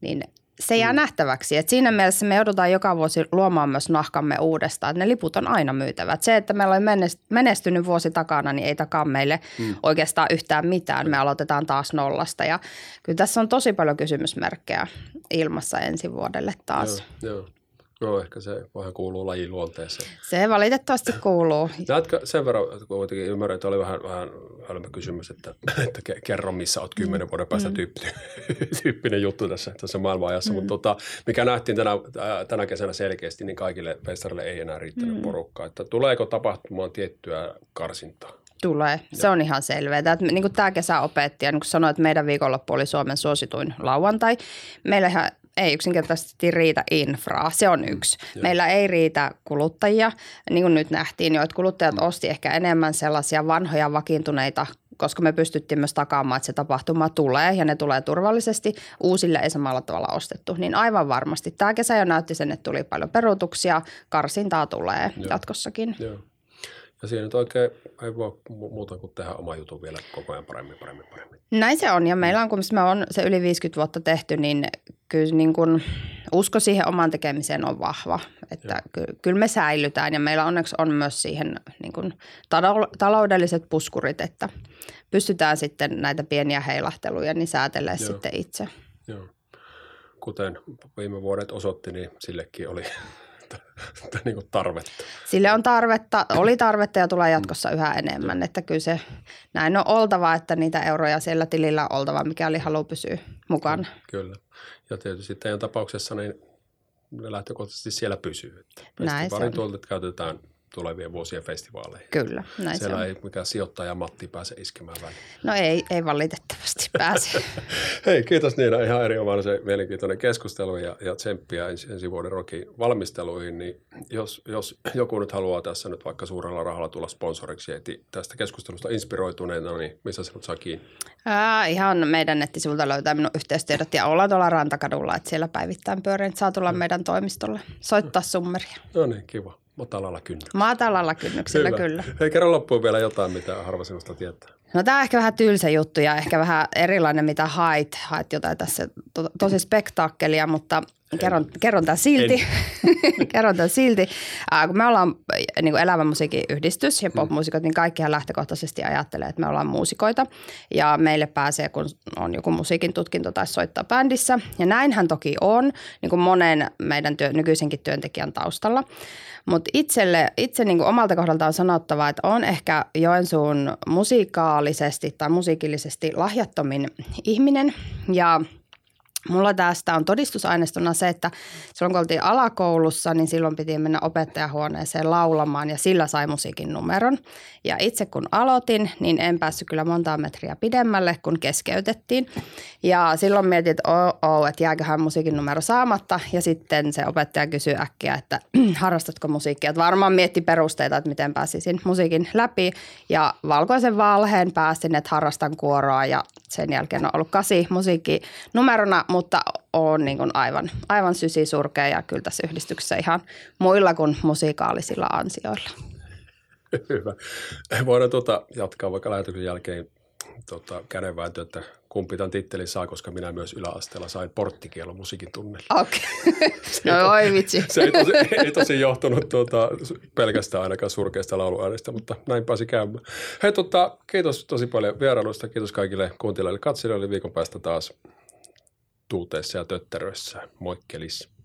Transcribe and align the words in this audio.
niin 0.00 0.22
se 0.60 0.76
jää 0.76 0.92
mm. 0.92 0.96
nähtäväksi. 0.96 1.56
Et 1.56 1.68
siinä 1.68 1.90
mielessä 1.90 2.26
me 2.26 2.36
joudutaan 2.36 2.72
joka 2.72 2.96
vuosi 2.96 3.24
luomaan 3.32 3.68
myös 3.68 3.88
nahkamme 3.90 4.38
uudestaan, 4.40 4.90
että 4.90 5.04
ne 5.04 5.08
liput 5.08 5.36
on 5.36 5.48
aina 5.48 5.72
myytävät. 5.72 6.22
Se, 6.22 6.36
että 6.36 6.52
meillä 6.52 6.74
on 6.74 6.82
menestynyt 7.30 7.86
vuosi 7.86 8.10
takana, 8.10 8.52
niin 8.52 8.66
ei 8.66 8.74
takaa 8.74 9.04
meille 9.04 9.40
mm. 9.58 9.74
oikeastaan 9.82 10.28
yhtään 10.30 10.66
mitään. 10.66 11.10
Me 11.10 11.16
aloitetaan 11.16 11.66
taas 11.66 11.92
nollasta 11.92 12.44
ja 12.44 12.58
kyllä 13.02 13.16
tässä 13.16 13.40
on 13.40 13.48
tosi 13.48 13.72
paljon 13.72 13.96
kysymysmerkkejä 13.96 14.86
ilmassa 15.30 15.78
ensi 15.78 16.12
vuodelle 16.12 16.52
taas. 16.66 17.04
Joo, 17.22 17.34
joo. 17.34 17.48
No 18.00 18.20
ehkä 18.20 18.40
se 18.40 18.64
vähän 18.74 18.92
kuuluu 18.92 19.26
lajin 19.26 19.50
luonteeseen. 19.50 20.10
Se 20.22 20.48
valitettavasti 20.48 21.12
kuuluu. 21.12 21.70
Näetkö 21.88 22.20
sen 22.24 22.44
verran, 22.44 22.64
että 22.72 22.86
kuitenkin 22.88 23.26
ymmärrän, 23.26 23.54
että 23.54 23.68
oli 23.68 23.78
vähän, 23.78 24.02
vähän 24.02 24.28
hölmö 24.68 24.88
kysymys, 24.92 25.30
että, 25.30 25.54
että 25.88 26.00
kerro 26.24 26.52
missä 26.52 26.80
olet 26.80 26.94
kymmenen 26.94 27.30
vuoden 27.30 27.46
päästä 27.46 27.68
mm. 27.68 27.74
tyyppi, 27.74 28.00
tyyppinen 28.82 29.22
juttu 29.22 29.48
tässä, 29.48 29.72
tässä 29.80 29.98
maailmanajassa, 29.98 30.52
mm. 30.52 30.54
mutta 30.54 30.68
tota, 30.68 30.96
mikä 31.26 31.44
nähtiin 31.44 31.76
tänä, 31.76 31.90
tänä 32.48 32.66
kesänä 32.66 32.92
selkeästi, 32.92 33.44
niin 33.44 33.56
kaikille 33.56 33.98
festareille 34.06 34.42
ei 34.42 34.60
enää 34.60 34.78
riittänyt 34.78 35.16
mm. 35.16 35.22
porukkaa. 35.22 35.66
Että 35.66 35.84
tuleeko 35.84 36.26
tapahtumaan 36.26 36.90
tiettyä 36.90 37.54
karsintaa? 37.72 38.32
Tulee. 38.62 39.00
Se 39.12 39.28
on 39.28 39.40
ihan 39.40 39.62
selvää. 39.62 39.98
Että, 39.98 40.16
niin 40.20 40.42
kuin 40.42 40.52
tämä 40.52 40.70
kesä 40.70 41.00
opetti 41.00 41.44
ja 41.44 41.52
niin 41.52 41.60
kuin 41.60 41.68
sanoin, 41.68 41.90
että 41.90 42.02
meidän 42.02 42.26
viikonloppu 42.26 42.72
oli 42.72 42.86
Suomen 42.86 43.16
suosituin 43.16 43.74
lauantai. 43.78 44.36
Meillähän 44.84 45.30
ei 45.56 45.74
yksinkertaisesti 45.74 46.50
riitä 46.50 46.84
infraa. 46.90 47.50
Se 47.50 47.68
on 47.68 47.88
yksi. 47.88 48.18
Mm, 48.34 48.42
Meillä 48.42 48.66
ei 48.66 48.86
riitä 48.86 49.30
kuluttajia. 49.44 50.12
Niin 50.50 50.64
kuin 50.64 50.74
nyt 50.74 50.90
nähtiin 50.90 51.34
jo, 51.34 51.42
että 51.42 51.56
kuluttajat 51.56 51.94
mm. 51.94 52.06
osti 52.06 52.28
ehkä 52.28 52.52
enemmän 52.52 52.94
sellaisia 52.94 53.46
vanhoja 53.46 53.92
vakiintuneita 53.92 54.66
koska 54.96 55.22
me 55.22 55.32
pystyttiin 55.32 55.78
myös 55.78 55.94
takaamaan, 55.94 56.36
että 56.36 56.46
se 56.46 56.52
tapahtuma 56.52 57.08
tulee 57.08 57.52
ja 57.52 57.64
ne 57.64 57.76
tulee 57.76 58.00
turvallisesti. 58.00 58.74
Uusille 59.00 59.38
ei 59.38 59.50
samalla 59.50 59.80
tavalla 59.80 60.14
ostettu. 60.14 60.54
Niin 60.58 60.74
aivan 60.74 61.08
varmasti. 61.08 61.50
Tämä 61.50 61.74
kesä 61.74 61.96
jo 61.96 62.04
näytti 62.04 62.34
sen, 62.34 62.52
että 62.52 62.62
tuli 62.62 62.84
paljon 62.84 63.10
peruutuksia. 63.10 63.82
Karsintaa 64.08 64.66
tulee 64.66 65.10
Joo. 65.16 65.26
jatkossakin. 65.30 65.96
Joo. 65.98 66.18
Ja 67.02 67.08
siinä 67.08 67.24
nyt 67.24 67.34
oikein 67.34 67.70
ei 68.02 68.14
voi 68.14 68.40
muuta 68.48 68.98
kuin 68.98 69.12
tehdä 69.14 69.34
oma 69.34 69.56
jutun 69.56 69.82
vielä 69.82 69.98
koko 70.14 70.32
ajan 70.32 70.44
paremmin, 70.44 70.78
paremmin, 70.78 71.06
paremmin. 71.10 71.40
Näin 71.50 71.78
se 71.78 71.92
on 71.92 72.06
ja 72.06 72.16
meillä 72.16 72.42
on, 72.42 72.48
kun 72.48 72.62
me 72.72 72.82
on 72.82 73.06
se 73.10 73.22
yli 73.22 73.42
50 73.42 73.76
vuotta 73.76 74.00
tehty, 74.00 74.36
niin 74.36 74.66
kyllä 75.08 75.34
niin 75.34 75.52
kuin 75.52 75.82
usko 76.32 76.60
siihen 76.60 76.88
omaan 76.88 77.10
tekemiseen 77.10 77.64
on 77.64 77.78
vahva. 77.78 78.20
Että 78.50 78.82
ky- 78.92 79.16
kyllä 79.22 79.38
me 79.38 79.48
säilytään 79.48 80.12
ja 80.12 80.20
meillä 80.20 80.44
onneksi 80.44 80.74
on 80.78 80.92
myös 80.92 81.22
siihen 81.22 81.60
niin 81.82 81.92
kuin 81.92 82.12
taloudelliset 82.98 83.62
puskurit, 83.70 84.20
että 84.20 84.48
pystytään 85.10 85.56
sitten 85.56 86.02
näitä 86.02 86.24
pieniä 86.24 86.60
heilahteluja 86.60 87.34
niin 87.34 87.48
säätelemään 87.48 87.98
sitten 87.98 88.34
itse. 88.34 88.68
Joo. 89.08 89.28
Kuten 90.20 90.58
viime 90.96 91.22
vuodet 91.22 91.50
osoitti, 91.50 91.92
niin 91.92 92.10
sillekin 92.18 92.68
oli 92.68 92.82
niin 94.24 94.34
kuin 94.34 94.48
tarvetta. 94.50 94.90
Sille 95.26 95.52
on 95.52 95.62
tarvetta, 95.62 96.26
oli 96.36 96.56
tarvetta 96.56 96.98
ja 96.98 97.08
tulee 97.08 97.30
jatkossa 97.30 97.70
yhä 97.70 97.94
enemmän. 97.94 98.42
Että 98.42 98.62
kyllä 98.62 98.80
se 98.80 99.00
näin 99.52 99.76
on 99.76 99.86
oltava, 99.86 100.34
että 100.34 100.56
niitä 100.56 100.82
euroja 100.82 101.20
siellä 101.20 101.46
tilillä 101.46 101.82
on 101.82 101.98
oltava, 101.98 102.24
mikäli 102.24 102.58
haluaa 102.58 102.84
pysyä 102.84 103.18
mukana. 103.48 103.88
Kyllä. 104.10 104.34
Ja 104.90 104.98
tietysti 104.98 105.34
teidän 105.34 105.58
tapauksessa 105.58 106.14
niin 106.14 106.34
ne 107.10 107.32
lähtökohtaisesti 107.32 107.90
siellä 107.90 108.16
pysyy. 108.16 108.60
Että 108.60 109.04
näin 109.04 109.30
se 109.30 109.36
on. 109.36 109.52
tuolta 109.52 109.78
käytetään– 109.88 110.38
tulevien 110.76 111.12
vuosien 111.12 111.42
festivaaleihin. 111.42 112.08
Kyllä, 112.10 112.44
näin 112.58 112.78
Siellä 112.78 112.96
se 112.96 113.02
on. 113.02 113.08
ei 113.08 113.16
mikään 113.22 113.46
sijoittaja 113.46 113.94
Matti 113.94 114.28
pääse 114.28 114.54
iskemään 114.58 114.96
väliin. 115.02 115.18
No 115.42 115.54
ei, 115.54 115.84
ei 115.90 116.04
valitettavasti 116.04 116.90
pääse. 116.98 117.42
Hei, 118.06 118.22
kiitos 118.22 118.56
Niina. 118.56 118.80
Ihan 118.82 119.04
erinomaisen 119.04 119.60
mielenkiintoinen 119.64 120.18
keskustelu 120.18 120.76
ja, 120.76 120.96
ja 121.00 121.16
tsemppiä 121.16 121.68
ensi, 121.68 121.92
ensi 121.92 122.10
vuoden 122.10 122.32
rokin 122.32 122.66
valmisteluihin. 122.78 123.58
Niin 123.58 123.80
jos, 124.10 124.42
jos 124.48 124.78
joku 124.94 125.18
nyt 125.18 125.32
haluaa 125.32 125.62
tässä 125.62 125.88
nyt 125.88 126.04
vaikka 126.04 126.26
suurella 126.26 126.62
rahalla 126.62 126.88
tulla 126.88 127.08
sponsoriksi 127.08 127.72
eti 127.72 128.04
tästä 128.10 128.36
keskustelusta 128.36 128.88
inspiroituneena, 128.88 129.76
niin 129.78 129.98
missä 130.04 130.24
sinut 130.24 130.44
saa 130.44 130.56
kiinni? 130.56 130.84
Ää, 131.26 131.66
ihan 131.66 132.08
meidän 132.08 132.38
nettisivulta 132.38 132.88
löytää 132.88 133.14
minun 133.14 133.30
yhteystiedot 133.34 133.94
ja 133.94 134.06
ollaan 134.06 134.30
tuolla 134.30 134.50
Rantakadulla, 134.50 135.16
että 135.16 135.30
siellä 135.30 135.48
päivittäin 135.48 136.02
pyörin. 136.02 136.36
Saa 136.36 136.52
tulla 136.52 136.72
meidän 136.72 137.04
toimistolle 137.04 137.60
soittaa 137.80 138.22
summeria. 138.22 138.76
No 138.94 139.06
niin, 139.06 139.24
kiva. 139.26 139.58
Matalalla 139.76 140.20
kynnyksellä. 140.20 140.58
Matalalla 140.58 141.14
kynnyksellä, 141.14 141.68
Hyvä. 141.68 141.76
kyllä. 141.76 142.04
Hei, 142.20 142.30
kerro 142.30 142.52
loppuun 142.52 142.82
vielä 142.82 142.98
jotain, 142.98 143.32
mitä 143.32 143.54
harva 143.62 143.84
sinusta 143.84 144.14
tietää. 144.14 144.50
No 144.74 144.82
tämä 144.82 144.96
on 144.96 145.02
ehkä 145.02 145.18
vähän 145.18 145.34
tylsä 145.34 145.70
juttu 145.70 146.00
ja 146.00 146.16
ehkä 146.16 146.38
vähän 146.38 146.66
erilainen, 146.76 147.24
mitä 147.24 147.46
hait. 147.46 147.94
Hait 147.94 148.32
jotain 148.32 148.58
tässä 148.58 148.88
to, 149.14 149.30
tosi 149.38 149.58
spektaakkelia, 149.58 150.46
mutta 150.46 150.82
kerron, 151.20 151.46
kerron 151.60 151.84
tämän 151.84 151.98
silti. 151.98 152.46
kerron 153.32 153.56
tämän 153.56 153.70
silti. 153.70 154.08
Äh, 154.54 154.66
kun 154.66 154.76
me 154.76 154.86
ollaan 154.86 155.14
niin 155.62 155.72
kuin 155.72 155.82
elävän 155.82 156.06
musiikin 156.06 156.44
yhdistys 156.48 157.02
ja 157.02 157.10
popmuusikot, 157.10 157.62
niin 157.62 157.74
kaikkihan 157.74 158.10
lähtökohtaisesti 158.10 158.82
ajattelee, 158.82 159.28
että 159.28 159.40
me 159.40 159.48
ollaan 159.48 159.66
muusikoita. 159.66 160.26
Ja 160.74 160.98
meille 161.00 161.26
pääsee, 161.26 161.68
kun 161.68 161.86
on 162.16 162.34
joku 162.34 162.50
musiikin 162.50 162.92
tutkinto 162.92 163.32
tai 163.32 163.46
soittaa 163.46 163.84
bändissä. 163.84 164.38
Ja 164.58 164.66
näinhän 164.66 165.08
toki 165.08 165.34
on, 165.40 165.72
niin 166.02 166.10
kuin 166.10 166.20
monen 166.20 166.70
meidän 166.78 167.16
työ, 167.16 167.32
nykyisenkin 167.32 167.80
työntekijän 167.80 168.32
taustalla. 168.32 168.84
Mutta 169.46 169.70
itselle, 169.74 170.32
itse 170.36 170.64
niin 170.64 170.78
kuin 170.78 170.88
omalta 170.88 171.16
kohdalta 171.16 171.46
on 171.46 171.52
sanottava, 171.52 172.08
että 172.08 172.28
on 172.28 172.44
ehkä 172.44 172.84
Joensuun 172.94 173.76
musiikaalisesti 174.64 175.14
tai 175.18 175.30
musiikillisesti 175.30 176.12
lahjattomin 176.14 176.90
ihminen. 177.24 177.74
Ja– 178.12 178.40
Mulla 179.28 179.54
tästä 179.54 179.94
on 179.94 180.04
todistusaineistona 180.04 180.94
se, 180.94 181.08
että 181.08 181.30
silloin 181.74 181.92
kun 181.92 182.00
oltiin 182.00 182.22
alakoulussa, 182.22 183.14
niin 183.14 183.28
silloin 183.28 183.56
piti 183.56 183.78
mennä 183.78 183.98
opettajahuoneeseen 184.02 185.10
laulamaan 185.10 185.70
ja 185.70 185.78
sillä 185.78 186.06
sai 186.06 186.26
musiikin 186.26 186.72
numeron. 186.72 187.18
Ja 187.64 187.76
itse 187.80 188.06
kun 188.06 188.28
aloitin, 188.32 188.90
niin 189.00 189.20
en 189.20 189.38
päässyt 189.38 189.68
kyllä 189.68 189.84
montaa 189.84 190.18
metriä 190.18 190.56
pidemmälle, 190.56 191.18
kun 191.22 191.40
keskeytettiin. 191.40 192.26
Ja 192.82 193.12
silloin 193.16 193.46
mietin, 193.46 193.70
että 193.70 193.90
oh, 193.90 194.30
oh, 194.30 194.48
että 194.48 194.62
jääköhän 194.62 195.00
musiikin 195.00 195.36
numero 195.36 195.60
saamatta. 195.60 196.20
Ja 196.32 196.42
sitten 196.42 196.92
se 196.92 197.06
opettaja 197.06 197.46
kysyi 197.46 197.74
äkkiä, 197.80 198.14
että 198.14 198.40
harrastatko 198.80 199.28
musiikkia. 199.28 199.70
Että 199.70 199.82
varmaan 199.82 200.12
mietti 200.12 200.40
perusteita, 200.40 200.96
että 200.96 201.08
miten 201.08 201.34
pääsisin 201.34 201.80
musiikin 201.84 202.28
läpi. 202.34 202.70
Ja 203.08 203.34
valkoisen 203.48 203.96
valheen 203.96 204.52
pääsin, 204.52 204.94
että 204.94 205.10
harrastan 205.12 205.56
kuoroa 205.56 206.06
ja 206.06 206.24
sen 206.48 206.72
jälkeen 206.72 207.04
on 207.04 207.10
ollut 207.14 207.30
kasi 207.30 207.66
musiikki 207.70 208.20
numerona, 208.52 209.04
mutta 209.16 209.40
on 209.72 210.04
niin 210.04 210.18
kuin 210.18 210.30
aivan, 210.34 210.70
aivan 210.88 211.14
sysisurkea 211.14 211.88
ja 211.88 212.02
kyllä 212.02 212.22
tässä 212.22 212.42
yhdistyksessä 212.46 212.96
ihan 212.96 213.20
muilla 213.58 213.94
kuin 213.94 214.16
musiikaalisilla 214.22 215.06
ansioilla. 215.06 215.70
Hyvä. 216.88 217.14
Voidaan 217.86 218.10
tuota 218.10 218.42
jatkaa 218.56 218.92
vaikka 218.92 219.10
lähetyksen 219.10 219.44
jälkeen 219.44 219.88
tuota, 220.48 220.82
kädenvääntö, 220.88 221.42
että 221.42 221.62
kumpi 221.88 222.16
tämän 222.16 222.30
tittelin 222.30 222.68
saa, 222.68 222.86
koska 222.86 223.10
minä 223.10 223.32
myös 223.32 223.52
yläasteella 223.52 224.08
sain 224.08 224.30
porttikielon 224.30 224.96
musiikin 224.96 225.32
tunnilla. 225.32 225.80
Okei. 225.80 226.00
Okay. 226.86 226.98
No 227.02 227.10
oi 227.10 227.32
vitsi. 227.32 227.64
Se 227.68 227.82
ei 227.82 227.92
tosi, 227.92 228.12
ei 228.44 228.52
tosi 228.52 228.80
johtunut 228.80 229.28
tuota, 229.28 229.68
pelkästään 230.14 230.62
ainakaan 230.62 230.90
surkeasta 230.90 231.38
lauluäänestä, 231.38 231.92
mutta 231.92 232.16
näin 232.28 232.44
pääsi 232.44 232.66
käymään. 232.66 233.04
Hei, 233.42 233.52
tuota, 233.52 233.96
kiitos 234.06 234.44
tosi 234.44 234.66
paljon 234.66 235.00
vierailusta. 235.00 235.48
Kiitos 235.48 235.72
kaikille 235.72 236.12
kuuntelijoille 236.18 236.58
katselijoille. 236.58 237.10
Viikon 237.10 237.32
päästä 237.32 237.58
taas 237.58 237.92
tuuteissa 239.08 239.58
ja 239.58 239.64
tötteröissä. 239.64 240.48
Moikkelis. 240.58 241.35